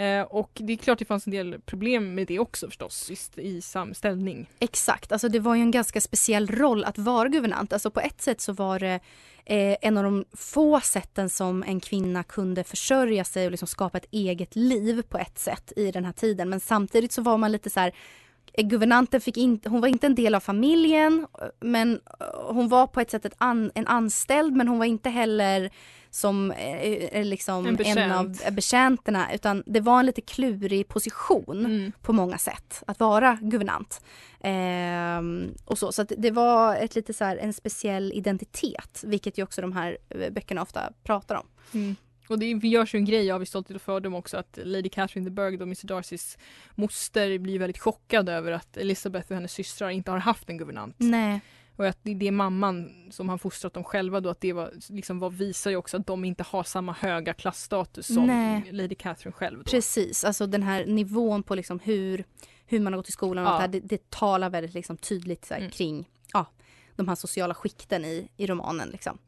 Eh, 0.00 0.22
och 0.22 0.50
det 0.54 0.72
är 0.72 0.76
klart 0.76 0.98
det 0.98 1.04
fanns 1.04 1.26
en 1.26 1.30
del 1.30 1.60
problem 1.60 2.14
med 2.14 2.26
det 2.26 2.38
också 2.38 2.66
förstås 2.66 3.10
i, 3.10 3.42
i 3.42 3.62
samställning. 3.62 4.46
Exakt, 4.58 5.12
alltså 5.12 5.28
det 5.28 5.40
var 5.40 5.54
ju 5.54 5.60
en 5.60 5.70
ganska 5.70 6.00
speciell 6.00 6.46
roll 6.46 6.84
att 6.84 6.98
vara 6.98 7.28
guvernant. 7.28 7.72
Alltså 7.72 7.90
på 7.90 8.00
ett 8.00 8.20
sätt 8.20 8.40
så 8.40 8.52
var 8.52 8.78
det 8.78 9.00
eh, 9.44 9.76
en 9.82 9.96
av 9.96 10.04
de 10.04 10.24
få 10.32 10.80
sätten 10.80 11.30
som 11.30 11.62
en 11.62 11.80
kvinna 11.80 12.22
kunde 12.22 12.64
försörja 12.64 13.24
sig 13.24 13.44
och 13.44 13.50
liksom 13.50 13.68
skapa 13.68 13.98
ett 13.98 14.06
eget 14.10 14.56
liv 14.56 15.02
på 15.02 15.18
ett 15.18 15.38
sätt 15.38 15.72
i 15.76 15.90
den 15.90 16.04
här 16.04 16.12
tiden. 16.12 16.48
Men 16.48 16.60
samtidigt 16.60 17.12
så 17.12 17.22
var 17.22 17.38
man 17.38 17.52
lite 17.52 17.70
så 17.70 17.80
här 17.80 17.92
Guvernanten 18.58 19.20
fick 19.20 19.36
inte, 19.36 19.68
hon 19.68 19.80
var 19.80 19.88
inte 19.88 20.06
en 20.06 20.14
del 20.14 20.34
av 20.34 20.40
familjen 20.40 21.26
men 21.60 22.00
eh, 22.20 22.26
hon 22.46 22.68
var 22.68 22.86
på 22.86 23.00
ett 23.00 23.10
sätt 23.10 23.24
ett 23.24 23.34
an, 23.38 23.70
en 23.74 23.86
anställd 23.86 24.56
men 24.56 24.68
hon 24.68 24.78
var 24.78 24.86
inte 24.86 25.10
heller 25.10 25.70
som 26.10 26.50
eh, 26.50 27.24
liksom 27.24 27.66
En 27.66 27.98
en 27.98 28.12
av 28.12 28.36
eh, 28.44 28.50
betjänterna 28.52 29.34
utan 29.34 29.62
det 29.66 29.80
var 29.80 30.00
en 30.00 30.06
lite 30.06 30.20
klurig 30.20 30.88
position 30.88 31.66
Mm. 31.66 31.92
på 32.02 32.12
många 32.12 32.38
sätt 32.38 32.82
att 32.86 33.00
vara 33.00 33.38
guvernant. 33.42 34.00
Ehm, 34.40 35.54
och 35.64 35.78
så 35.78 35.92
så 35.92 36.04
det 36.04 36.30
var 36.30 36.76
ett 36.76 36.94
lite 36.94 37.14
så 37.14 37.24
här, 37.24 37.36
en 37.36 37.52
speciell 37.52 38.12
identitet 38.12 39.02
vilket 39.06 39.38
ju 39.38 39.42
också 39.42 39.60
de 39.60 39.72
här 39.72 39.98
eh, 40.08 40.30
böckerna 40.32 40.62
ofta 40.62 40.92
pratar 41.04 41.34
om. 41.34 41.46
Mm. 41.74 41.96
Och 42.30 42.38
det 42.38 42.46
görs 42.46 42.94
ju 42.94 42.98
en 42.98 43.04
grej 43.04 43.30
av 43.30 43.42
i 43.42 43.46
Stolthet 43.46 43.74
och 43.74 43.82
fördom 43.82 44.14
också 44.14 44.36
att 44.36 44.58
Lady 44.64 44.88
Catherine 44.88 45.24
de 45.24 45.30
Bourgh, 45.30 45.58
då 45.58 45.64
Mr 45.64 45.86
Darcys 45.86 46.38
moster, 46.74 47.38
blir 47.38 47.58
väldigt 47.58 47.78
chockad 47.78 48.28
över 48.28 48.52
att 48.52 48.76
Elizabeth 48.76 49.28
och 49.30 49.34
hennes 49.34 49.52
systrar 49.52 49.90
inte 49.90 50.10
har 50.10 50.18
haft 50.18 50.48
en 50.50 50.58
guvernant. 50.58 50.94
Nej. 50.98 51.40
Och 51.76 51.86
att 51.86 51.98
det 52.02 52.10
är 52.10 52.14
det 52.14 52.30
mamman 52.30 52.90
som 53.10 53.28
har 53.28 53.38
fostrat 53.38 53.72
dem 53.74 53.84
själva 53.84 54.20
då, 54.20 54.28
att 54.30 54.40
det 54.40 54.52
var, 54.52 54.72
liksom 54.88 55.18
var, 55.18 55.30
visar 55.30 55.70
ju 55.70 55.76
också 55.76 55.96
att 55.96 56.06
de 56.06 56.24
inte 56.24 56.42
har 56.42 56.62
samma 56.62 56.92
höga 56.92 57.34
klassstatus 57.34 58.06
som 58.06 58.26
Nej. 58.26 58.68
Lady 58.72 58.94
Catherine 58.94 59.32
själv. 59.32 59.58
Då. 59.58 59.64
Precis, 59.64 60.24
alltså 60.24 60.46
den 60.46 60.62
här 60.62 60.86
nivån 60.86 61.42
på 61.42 61.54
liksom 61.54 61.78
hur, 61.78 62.24
hur 62.66 62.80
man 62.80 62.92
har 62.92 62.98
gått 62.98 63.08
i 63.08 63.12
skolan 63.12 63.44
och 63.46 63.50
Ja. 63.52 63.54
allt 63.62 63.72
det, 63.72 63.78
här, 63.78 63.82
det, 63.88 63.96
det 63.96 64.10
talar 64.10 64.50
väldigt 64.50 64.74
liksom 64.74 64.96
tydligt 64.96 65.44
så 65.44 65.54
här, 65.54 65.60
Mm. 65.60 65.70
kring 65.70 66.08
ja, 66.32 66.46
de 67.00 67.08
här 67.08 67.14
sociala 67.14 67.54
skikten 67.54 68.04
i, 68.04 68.28
i 68.36 68.46
romanen. 68.46 68.88
Liksom. 68.88 69.18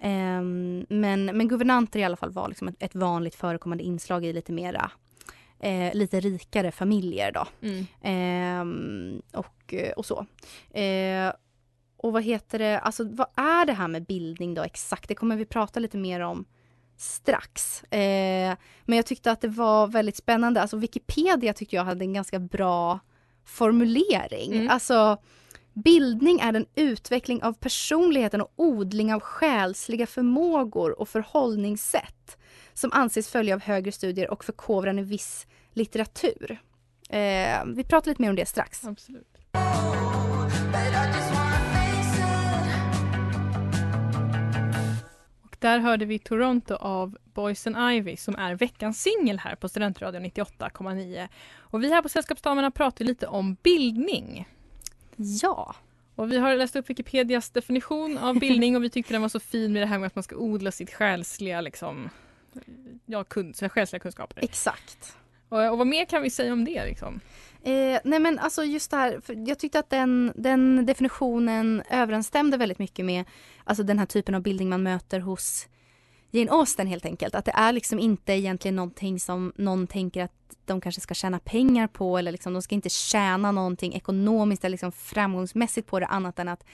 Ehm, 0.00 0.86
men, 0.88 1.24
men 1.24 1.48
guvernanter 1.48 2.00
i 2.00 2.04
alla 2.04 2.16
fall 2.16 2.30
var 2.30 2.48
liksom 2.48 2.68
ett, 2.68 2.76
ett 2.78 2.94
vanligt 2.94 3.34
förekommande 3.34 3.84
inslag 3.84 4.24
i 4.24 4.32
lite 4.32 4.52
mera 4.52 4.90
eh, 5.62 5.94
lite 5.94 6.20
rikare 6.20 6.72
familjer 6.72 7.32
då. 7.32 7.46
Mm. 7.62 7.86
Ehm, 8.02 9.22
och, 9.32 9.74
eh, 9.74 9.92
och 9.92 10.06
så. 10.06 10.26
Eh, 10.78 11.32
och 11.96 12.12
vad 12.12 12.22
heter 12.22 12.58
det, 12.58 12.78
alltså 12.78 13.04
vad 13.04 13.26
är 13.36 13.66
det 13.66 13.72
här 13.72 13.88
med 13.88 14.04
bildning 14.04 14.54
då 14.54 14.62
exakt? 14.62 15.08
Det 15.08 15.14
kommer 15.14 15.36
vi 15.36 15.44
prata 15.44 15.80
lite 15.80 15.98
mer 15.98 16.20
om 16.20 16.44
strax. 16.96 17.82
Eh, 17.84 18.56
men 18.84 18.96
jag 18.96 19.06
tyckte 19.06 19.30
att 19.30 19.40
det 19.40 19.48
var 19.48 19.86
väldigt 19.86 20.16
spännande. 20.16 20.62
Alltså 20.62 20.76
Wikipedia 20.76 21.52
tyckte 21.52 21.76
jag 21.76 21.84
hade 21.84 22.04
en 22.04 22.12
ganska 22.12 22.38
bra 22.38 23.00
formulering. 23.44 24.52
Mm. 24.52 24.70
Alltså 24.70 25.18
Bildning 25.74 26.40
är 26.40 26.52
en 26.52 26.66
utveckling 26.74 27.42
av 27.42 27.52
personligheten 27.52 28.40
och 28.40 28.52
odling 28.56 29.14
av 29.14 29.20
själsliga 29.20 30.06
förmågor 30.06 31.00
och 31.00 31.08
förhållningssätt 31.08 32.38
som 32.72 32.92
anses 32.92 33.28
följa 33.28 33.54
av 33.54 33.60
högre 33.60 33.92
studier 33.92 34.30
och 34.30 34.44
förkovran 34.44 34.98
i 34.98 35.02
viss 35.02 35.46
litteratur. 35.72 36.60
Eh, 37.08 37.64
vi 37.66 37.84
pratar 37.84 38.10
lite 38.10 38.22
mer 38.22 38.30
om 38.30 38.36
det 38.36 38.46
strax. 38.46 38.84
Absolut. 38.84 39.38
Och 45.42 45.56
där 45.58 45.78
hörde 45.78 46.04
vi 46.04 46.18
Toronto 46.18 46.74
av 46.74 47.18
Boys 47.24 47.66
and 47.66 47.92
Ivy 47.92 48.16
som 48.16 48.36
är 48.36 48.54
veckans 48.54 49.02
singel 49.02 49.38
här 49.38 49.54
på 49.56 49.68
Studentradion 49.68 50.24
98,9. 50.24 51.28
Och 51.54 51.82
vi 51.82 51.92
här 51.92 52.02
på 52.02 52.08
Sällskapsdamerna 52.08 52.70
pratar 52.70 53.04
lite 53.04 53.26
om 53.26 53.56
bildning. 53.62 54.46
Ja. 55.42 55.74
Och 56.14 56.32
vi 56.32 56.38
har 56.38 56.56
läst 56.56 56.76
upp 56.76 56.90
Wikipedias 56.90 57.50
definition 57.50 58.18
av 58.18 58.38
bildning 58.38 58.76
och 58.76 58.84
vi 58.84 58.90
tyckte 58.90 59.14
den 59.14 59.22
var 59.22 59.28
så 59.28 59.40
fin 59.40 59.72
med 59.72 59.82
det 59.82 59.86
här 59.86 59.98
med 59.98 60.06
att 60.06 60.14
man 60.14 60.22
ska 60.22 60.36
odla 60.36 60.70
sitt 60.70 60.94
själsliga 60.94 61.60
liksom, 61.60 62.10
ja, 63.06 63.24
kun, 63.24 63.54
sina 63.54 63.68
själsliga 63.68 64.00
kunskaper. 64.00 64.44
Exakt. 64.44 65.16
Och, 65.48 65.70
och 65.70 65.78
vad 65.78 65.86
mer 65.86 66.04
kan 66.04 66.22
vi 66.22 66.30
säga 66.30 66.52
om 66.52 66.64
det 66.64 66.84
liksom? 66.84 67.20
Eh, 67.62 68.00
nej 68.04 68.20
men 68.20 68.38
alltså 68.38 68.64
just 68.64 68.90
det 68.90 68.96
här, 68.96 69.20
jag 69.46 69.58
tyckte 69.58 69.78
att 69.78 69.90
den, 69.90 70.32
den 70.36 70.86
definitionen 70.86 71.82
överensstämde 71.90 72.56
väldigt 72.56 72.78
mycket 72.78 73.04
med 73.04 73.24
alltså 73.64 73.82
den 73.82 73.98
här 73.98 74.06
typen 74.06 74.34
av 74.34 74.42
bildning 74.42 74.68
man 74.68 74.82
möter 74.82 75.20
hos 75.20 75.68
Jane 76.34 76.50
Austen 76.50 76.86
helt 76.86 77.06
enkelt. 77.06 77.34
Att 77.34 77.44
det 77.44 77.52
är 77.54 77.72
liksom 77.72 77.98
inte 77.98 78.32
egentligen 78.32 78.76
någonting 78.76 79.20
som 79.20 79.52
någon 79.56 79.86
tänker 79.86 80.24
att 80.24 80.32
de 80.64 80.80
kanske 80.80 81.00
ska 81.00 81.14
tjäna 81.14 81.38
pengar 81.38 81.86
på 81.86 82.18
eller 82.18 82.32
liksom 82.32 82.52
de 82.52 82.62
ska 82.62 82.74
inte 82.74 82.88
tjäna 82.88 83.52
någonting 83.52 83.94
ekonomiskt 83.94 84.64
eller 84.64 84.70
liksom 84.70 84.92
framgångsmässigt 84.92 85.86
på 85.88 86.00
det 86.00 86.06
annat 86.06 86.38
än 86.38 86.48
att 86.48 86.64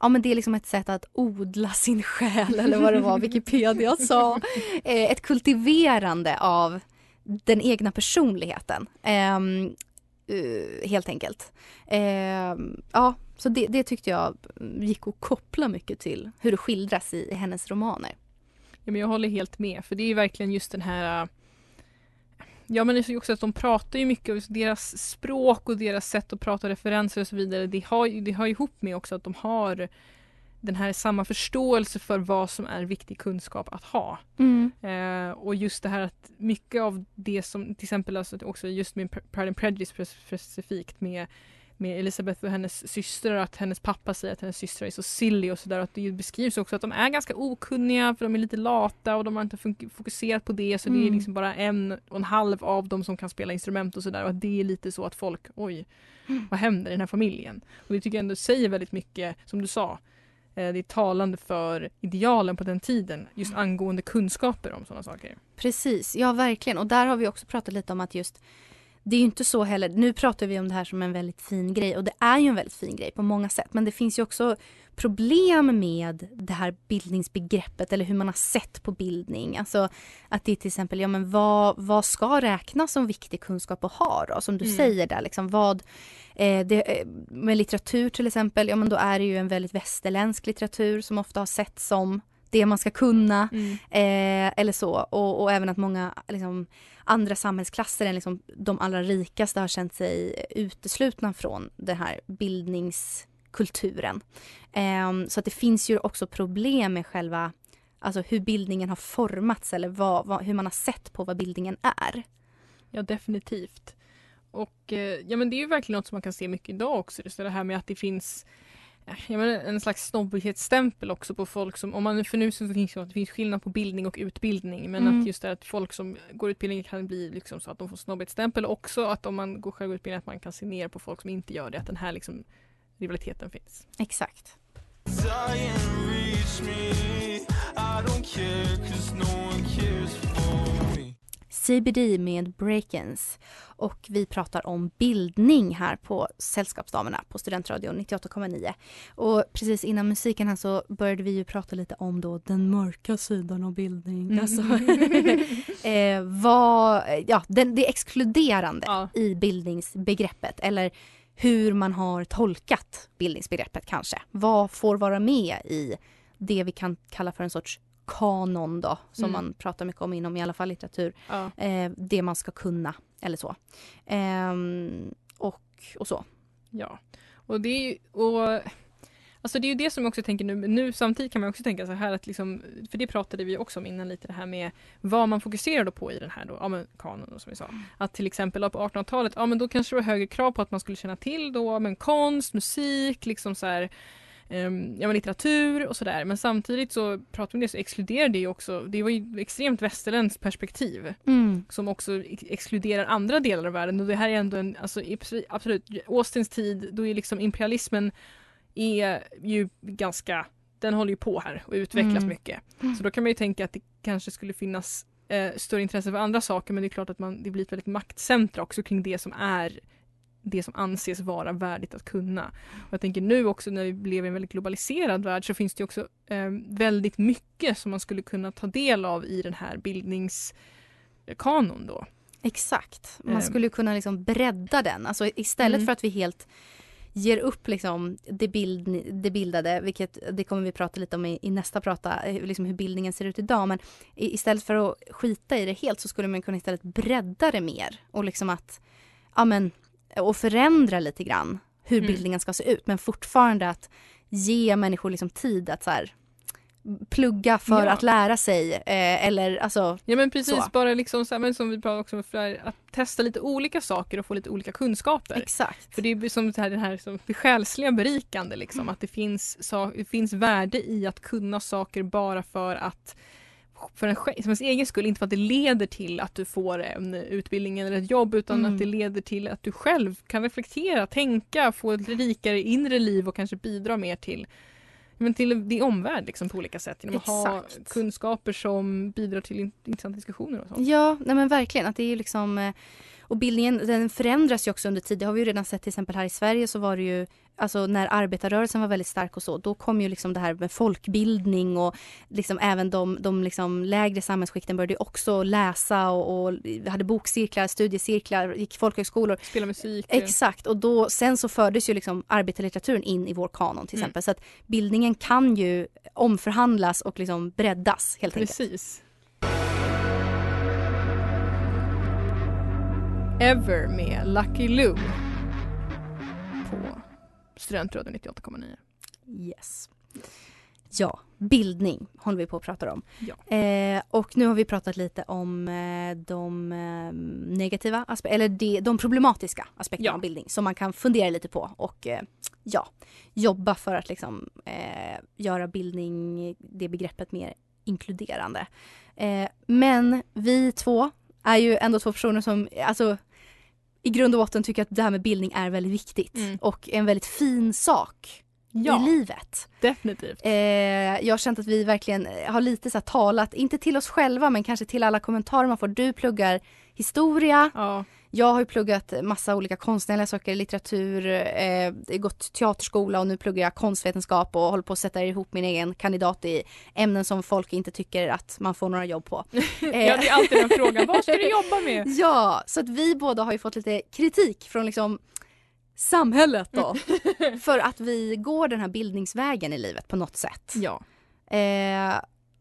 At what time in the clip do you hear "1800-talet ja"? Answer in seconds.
188.78-189.46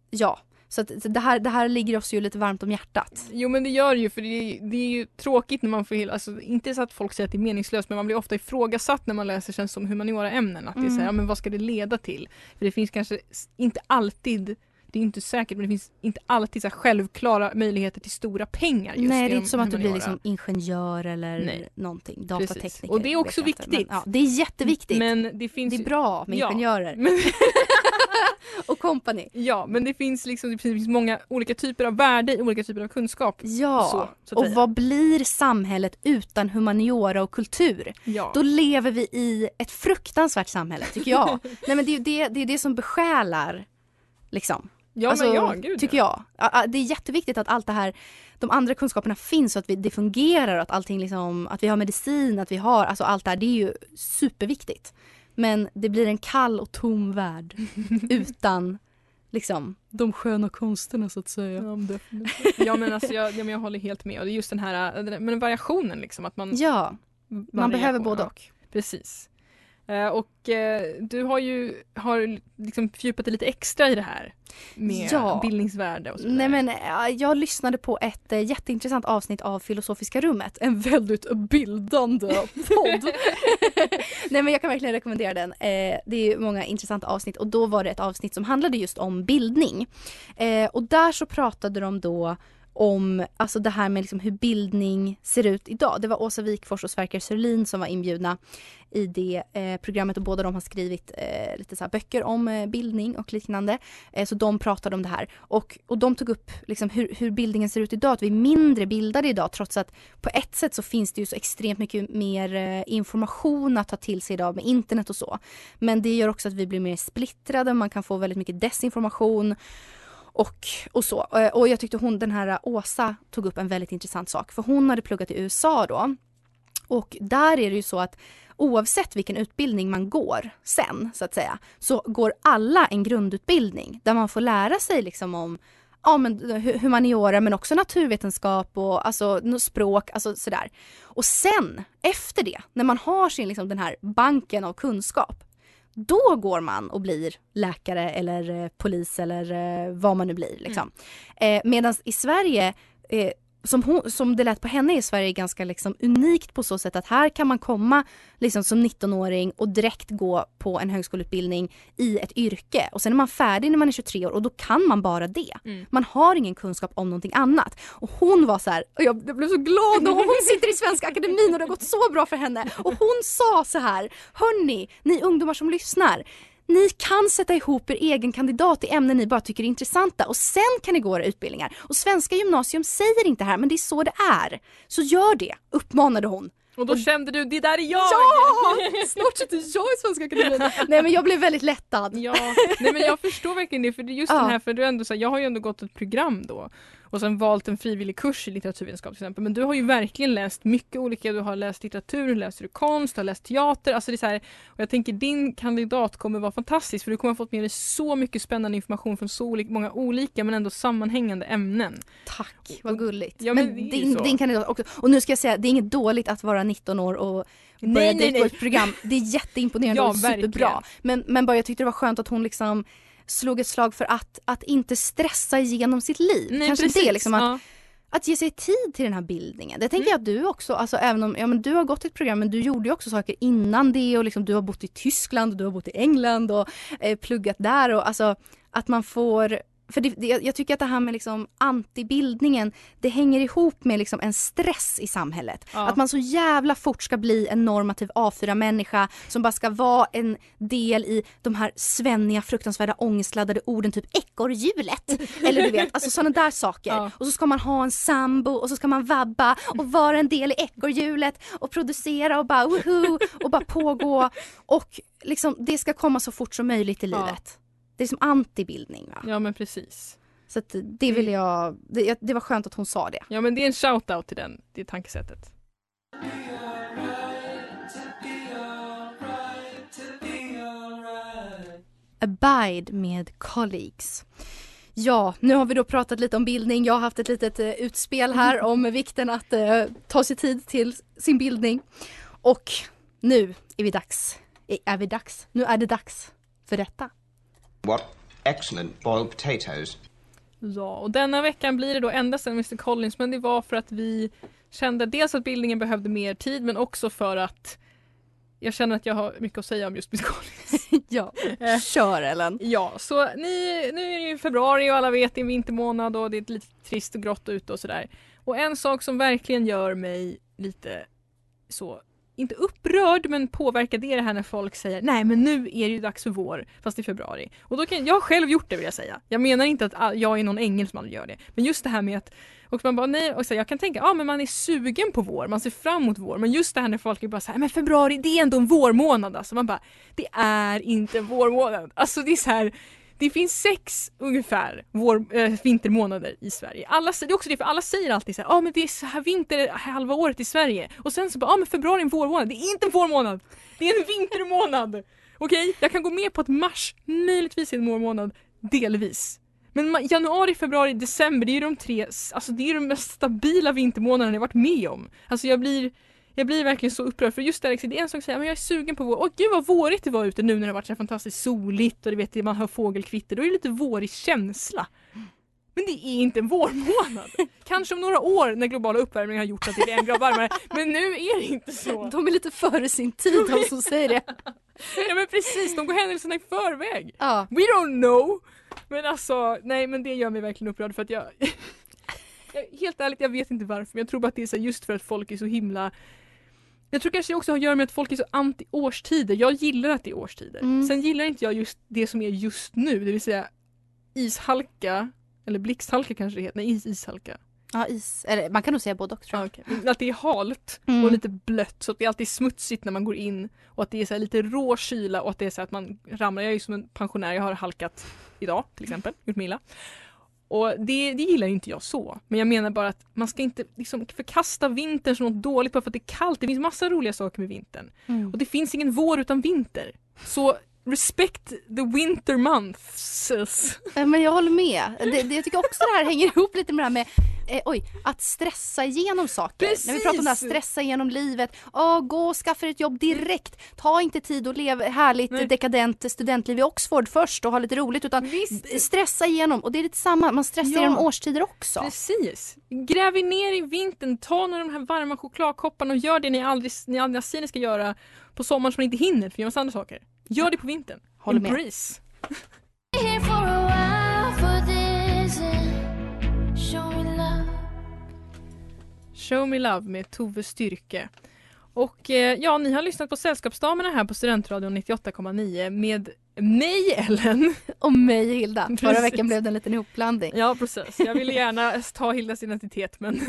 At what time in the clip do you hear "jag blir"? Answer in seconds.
365.47-365.91, 366.37-366.63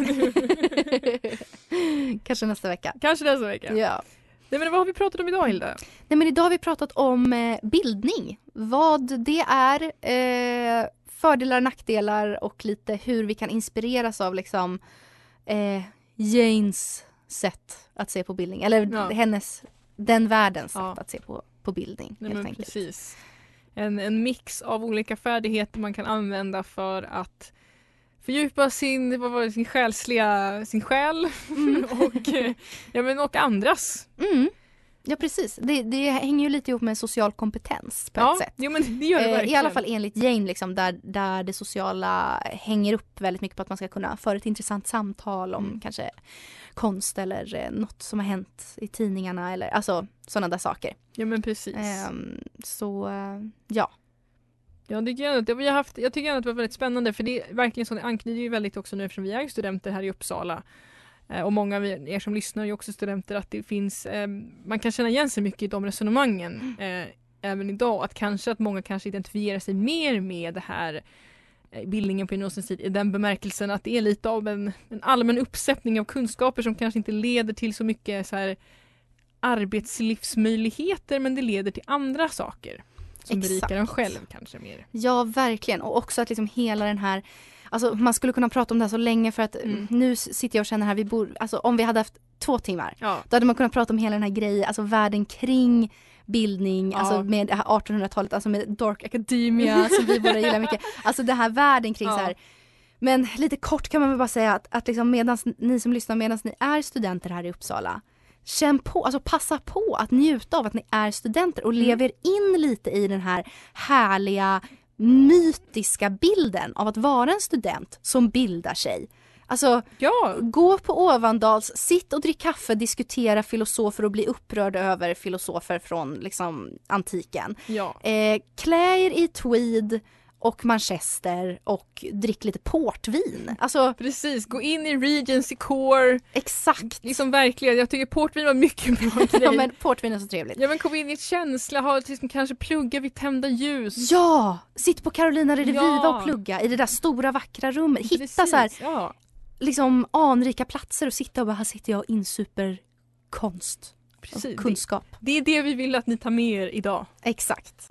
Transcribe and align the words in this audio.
Kanske 2.24 2.46
nästa 2.46 2.68
vecka. 2.68 2.92
kanske 3.00 3.24
nästa 3.24 3.46
vecka. 3.46 3.74
Ja. 3.74 4.02
Nej 4.48 4.58
men 4.60 4.70
vad 4.70 4.80
har 4.80 4.86
vi 4.86 4.92
pratat 4.92 5.20
om 5.20 5.28
idag 5.28 5.48
Hilda? 5.48 5.76
Nej 6.08 6.16
men 6.16 6.28
idag 6.28 6.42
har 6.42 6.50
vi 6.50 6.58
pratat 6.58 6.92
om 6.92 7.32
eh, 7.32 7.58
bildning. 7.62 8.38
Vad 8.52 9.24
det 9.24 9.40
är, 9.48 9.82
eh, 9.82 10.86
fördelar, 11.20 11.60
nackdelar 11.60 12.44
och 12.44 12.64
lite 12.64 12.94
hur 13.04 13.24
vi 13.24 13.34
kan 13.34 13.50
inspireras 13.50 14.20
av 14.20 14.34
liksom 14.34 14.78
eh, 15.48 15.82
Janes 16.16 17.04
sätt 17.26 17.88
att 17.94 18.10
se 18.10 18.24
på 18.24 18.34
bildning. 18.34 18.62
Eller 18.62 18.86
Ja. 18.92 19.08
hennes, 19.10 19.62
den 19.96 20.28
världens 20.28 20.72
sätt 20.72 20.80
Ja. 20.82 20.94
att 20.98 21.10
se 21.10 21.20
på, 21.20 21.42
på 21.62 21.72
bildning 21.72 22.16
Nej, 22.18 22.32
helt 22.32 22.46
enkelt. 22.46 22.66
precis. 22.66 23.16
En, 23.74 23.98
en 23.98 24.22
mix 24.22 24.62
av 24.62 24.84
olika 24.84 25.16
färdigheter 25.16 25.80
man 25.80 25.94
kan 25.94 26.06
använda 26.06 26.62
för 26.62 27.02
att 27.02 27.52
fördjupa 28.22 28.70
sin, 28.70 29.20
vad 29.20 29.30
var 29.30 29.42
det, 29.42 29.52
sin 29.52 29.64
själsliga, 29.64 30.64
sin 30.66 30.80
själ 30.80 31.24
och, 31.90 32.28
eh, 32.34 32.52
ja, 32.92 33.02
men, 33.02 33.18
och 33.18 33.36
andras. 33.36 34.08
Mm. 34.18 34.50
Ja 35.10 35.16
precis, 35.16 35.58
det, 35.62 35.82
det 35.82 36.10
hänger 36.10 36.44
ju 36.44 36.48
lite 36.50 36.70
ihop 36.70 36.82
med 36.82 36.98
social 36.98 37.32
kompetens 37.32 38.10
på 38.10 38.20
ja, 38.20 38.32
ett 38.32 38.38
sätt. 38.38 38.54
Jo 38.56 38.70
men 38.70 38.98
det 39.00 39.06
gör 39.06 39.18
det 39.18 39.24
Eh, 39.24 39.30
verkligen. 39.30 39.54
I 39.54 39.56
alla 39.58 39.70
fall 39.70 39.84
enligt 39.86 40.16
Jane, 40.16 40.46
liksom, 40.46 40.74
där, 40.74 41.00
där 41.02 41.42
det 41.42 41.52
sociala 41.52 42.42
hänger 42.44 42.92
upp 42.94 43.20
väldigt 43.20 43.40
mycket 43.40 43.56
på 43.56 43.62
att 43.62 43.68
man 43.68 43.76
ska 43.76 43.88
kunna 43.88 44.16
föra 44.16 44.36
ett 44.36 44.46
intressant 44.46 44.86
samtal 44.86 45.54
om 45.54 45.64
Mm. 45.66 45.80
kanske 45.80 46.10
konst 46.74 47.18
eller 47.18 47.54
eh, 47.54 47.70
något 47.70 48.02
som 48.02 48.18
har 48.18 48.26
hänt 48.26 48.74
i 48.76 48.88
tidningarna 48.88 49.52
eller 49.52 49.68
alltså 49.68 50.06
sådana 50.26 50.48
där 50.48 50.58
saker. 50.58 50.94
Ja 51.12 51.26
men 51.26 51.42
precis. 51.42 51.76
Ehm, 51.76 52.40
så 52.64 53.08
eh, 53.08 53.40
ja. 53.68 53.90
Ja, 54.90 55.00
det 55.00 55.06
tycker 55.06 55.24
jag, 55.24 55.50
att- 55.50 55.58
vi 55.58 55.66
har 55.66 55.74
haft, 55.74 55.98
jag 55.98 56.12
tycker 56.12 56.32
att 56.32 56.42
det 56.42 56.48
var 56.48 56.54
väldigt 56.54 56.72
spännande 56.72 57.12
för 57.12 57.22
det 57.24 57.42
är 57.50 57.54
verkligen 57.54 57.86
så, 57.86 57.94
det 57.94 58.02
anknyter 58.02 58.40
ju 58.40 58.48
väldigt 58.48 58.76
också 58.76 58.96
nu 58.96 59.04
eftersom 59.04 59.24
vi 59.24 59.32
är 59.32 59.48
studenter 59.48 59.90
här 59.90 60.02
i 60.02 60.10
Uppsala. 60.10 60.62
Eh, 61.28 61.42
Och 61.42 61.52
många 61.52 61.76
av 61.76 61.86
er 61.86 62.18
som 62.20 62.34
lyssnar 62.34 62.66
är 62.66 62.72
också 62.72 62.92
studenter 62.92 63.34
att 63.34 63.50
det 63.50 63.62
finns, 63.62 64.06
eh, 64.06 64.26
man 64.64 64.78
kan 64.78 64.92
känna 64.92 65.08
igen 65.08 65.30
sig 65.30 65.42
mycket 65.42 65.62
i 65.62 65.66
de 65.66 65.84
resonemangen 65.84 66.76
eh, 66.78 67.04
även 67.42 67.70
idag. 67.70 68.04
Att 68.04 68.14
kanske 68.14 68.50
att 68.50 68.58
många 68.58 68.82
kanske 68.82 69.08
identifierar 69.08 69.58
sig 69.58 69.74
mer 69.74 70.20
med 70.20 70.54
det 70.54 70.62
här 70.66 71.00
bildningen 71.86 72.26
på 72.26 72.34
universitet 72.34 72.80
i 72.80 72.88
den 72.88 73.12
bemärkelsen 73.12 73.70
att 73.70 73.84
det 73.84 73.96
är 73.96 74.00
lite 74.00 74.28
av 74.28 74.48
en, 74.48 74.72
en 74.88 75.02
allmän 75.02 75.38
uppsättning 75.38 76.00
av 76.00 76.04
kunskaper 76.04 76.62
som 76.62 76.74
kanske 76.74 76.98
inte 76.98 77.12
leder 77.12 77.54
till 77.54 77.74
så 77.74 77.84
mycket 77.84 78.26
så 78.26 78.36
här 78.36 78.56
arbetslivsmöjligheter 79.40 81.18
men 81.18 81.34
det 81.34 81.42
leder 81.42 81.70
till 81.70 81.82
andra 81.86 82.28
saker 82.28 82.82
som 83.24 83.38
Exakt. 83.38 83.60
berikar 83.60 83.76
en 83.76 83.86
själv 83.86 84.18
kanske 84.30 84.58
mer. 84.58 84.86
Ja, 84.90 85.24
verkligen. 85.24 85.82
Och 85.82 85.96
också 85.96 86.22
att 86.22 86.28
liksom 86.28 86.48
hela 86.54 86.84
den 86.84 86.98
här 86.98 87.22
Alltså 87.70 87.94
man 87.94 88.14
skulle 88.14 88.32
kunna 88.32 88.48
prata 88.48 88.74
om 88.74 88.78
det 88.78 88.84
här 88.84 88.90
så 88.90 88.96
länge 88.96 89.32
för 89.32 89.42
att 89.42 89.56
Mm. 89.56 89.86
nu 89.90 90.16
sitter 90.16 90.58
jag 90.58 90.62
och 90.62 90.66
känner 90.66 90.86
här, 90.86 90.94
vi 90.94 91.04
bor, 91.04 91.36
alltså 91.40 91.58
om 91.58 91.76
vi 91.76 91.82
hade 91.82 92.00
haft 92.00 92.14
två 92.38 92.58
timmar 92.58 92.94
Ja. 92.98 93.18
Då 93.28 93.36
hade 93.36 93.46
man 93.46 93.54
kunnat 93.54 93.72
prata 93.72 93.92
om 93.92 93.98
hela 93.98 94.14
den 94.14 94.22
här 94.22 94.30
grejen, 94.30 94.64
alltså 94.66 94.82
världen 94.82 95.24
kring 95.24 95.92
bildning, 96.26 96.92
Ja. 96.92 96.98
alltså 96.98 97.22
med 97.22 97.46
det 97.46 97.54
här 97.54 97.64
1800-talet, 97.64 98.32
alltså 98.32 98.48
med 98.48 98.68
dark 98.68 99.04
academia 99.04 99.88
som 99.96 100.04
vi 100.06 100.20
båda 100.20 100.38
gillar 100.38 100.60
mycket. 100.60 100.80
Alltså 101.04 101.22
det 101.22 101.32
här 101.34 101.50
världen 101.50 101.94
kring 101.94 102.08
Ja. 102.08 102.14
så 102.14 102.20
här. 102.24 102.34
Men 102.98 103.26
lite 103.38 103.56
kort 103.56 103.88
kan 103.88 104.00
man 104.00 104.10
väl 104.10 104.18
bara 104.18 104.28
säga 104.28 104.54
att, 104.54 104.66
att 104.70 104.86
liksom 104.88 105.10
medans 105.10 105.44
ni 105.58 105.80
som 105.80 105.92
lyssnar, 105.92 106.16
medan 106.16 106.38
ni 106.44 106.54
är 106.60 106.82
studenter 106.82 107.30
här 107.30 107.44
i 107.46 107.50
Uppsala 107.50 108.00
Känn 108.44 108.78
på, 108.78 109.04
alltså 109.04 109.20
passa 109.24 109.58
på 109.58 109.96
att 110.00 110.10
njuta 110.10 110.58
av 110.58 110.66
att 110.66 110.74
ni 110.74 110.82
är 110.90 111.10
studenter 111.10 111.64
och 111.64 111.72
Mm. 111.72 111.84
lever 111.86 112.10
in 112.22 112.60
lite 112.60 112.90
i 112.90 113.08
den 113.08 113.20
här 113.20 113.44
härliga 113.72 114.60
mytiska 114.98 116.10
bilden 116.10 116.72
av 116.74 116.88
att 116.88 116.96
vara 116.96 117.32
en 117.32 117.40
student 117.40 117.98
som 118.02 118.28
bildar 118.28 118.74
sig. 118.74 119.08
Alltså, 119.46 119.82
Ja, 119.98 120.36
gå 120.40 120.78
på 120.78 121.06
Ovandals, 121.06 121.72
sitt 121.74 122.12
och 122.12 122.20
drick 122.20 122.38
kaffe, 122.38 122.74
diskutera 122.74 123.42
filosofer 123.42 124.04
och 124.04 124.10
bli 124.10 124.26
upprörd 124.26 124.76
över 124.76 125.14
filosofer 125.14 125.78
från 125.78 126.14
liksom 126.14 126.70
antiken. 126.86 127.56
ja. 127.66 128.00
Eh, 128.00 128.40
klä 128.56 128.98
er 129.06 129.10
i 129.10 129.28
tweed 129.28 130.00
och 130.40 130.64
manchester 130.64 131.58
och 131.64 132.04
drick 132.12 132.44
lite 132.44 132.58
portvin. 132.58 133.56
Alltså 133.58 133.94
Precis, 133.98 134.46
gå 134.46 134.60
in 134.62 134.86
i 134.86 134.96
Regency 134.96 135.56
Core. 135.56 136.20
exakt. 136.32 137.04
Liksom 137.04 137.30
verkligen, 137.30 137.76
jag 137.78 137.90
tycker 137.90 138.06
portvin 138.06 138.44
var 138.44 138.54
mycket 138.54 138.98
bra 139.00 139.24
grej. 139.30 139.42
Ja 139.42 139.52
men 139.52 139.70
portvin 139.80 140.12
är 140.12 140.18
så 140.18 140.26
trevligt. 140.26 140.58
Ja 140.60 140.68
men 140.68 140.78
kom 140.78 140.94
in 140.94 141.10
i 141.10 141.16
känsla, 141.16 141.80
ha, 141.80 142.00
liksom, 142.06 142.28
kanske 142.28 142.54
plugga 142.54 143.00
vid 143.00 143.14
tända 143.14 143.48
ljus. 143.48 144.10
Ja! 144.10 144.58
Sitt 144.76 145.02
på 145.02 145.10
Carolina 145.10 145.56
Rediviva 145.56 145.82
Ja. 145.82 146.16
och 146.18 146.24
plugga 146.24 146.60
i 146.60 146.68
det 146.68 146.76
där 146.76 146.86
stora 146.86 147.32
vackra 147.32 147.72
rummet. 147.72 148.02
Hitta 148.02 148.18
Precis, 148.18 148.50
så 148.50 148.56
här, 148.56 148.70
Ja. 148.80 149.14
liksom 149.58 150.06
anrika 150.10 150.64
platser 150.64 151.06
och 151.06 151.14
sitta 151.14 151.40
och 151.40 151.46
bara 151.46 151.56
här 151.56 151.64
sitter 151.64 151.92
jag 151.92 151.98
och 151.98 152.04
insuper 152.08 152.78
konst 153.30 153.94
Precis. 154.20 154.44
och 154.44 154.50
Det, 154.50 154.56
kunskap. 154.56 155.04
det 155.20 155.32
är 155.32 155.42
det 155.42 155.62
vi 155.62 155.74
vill 155.74 155.94
att 155.94 156.06
ni 156.06 156.16
tar 156.16 156.30
med 156.30 156.50
er 156.52 156.68
idag. 156.68 157.06
Exakt. 157.22 157.90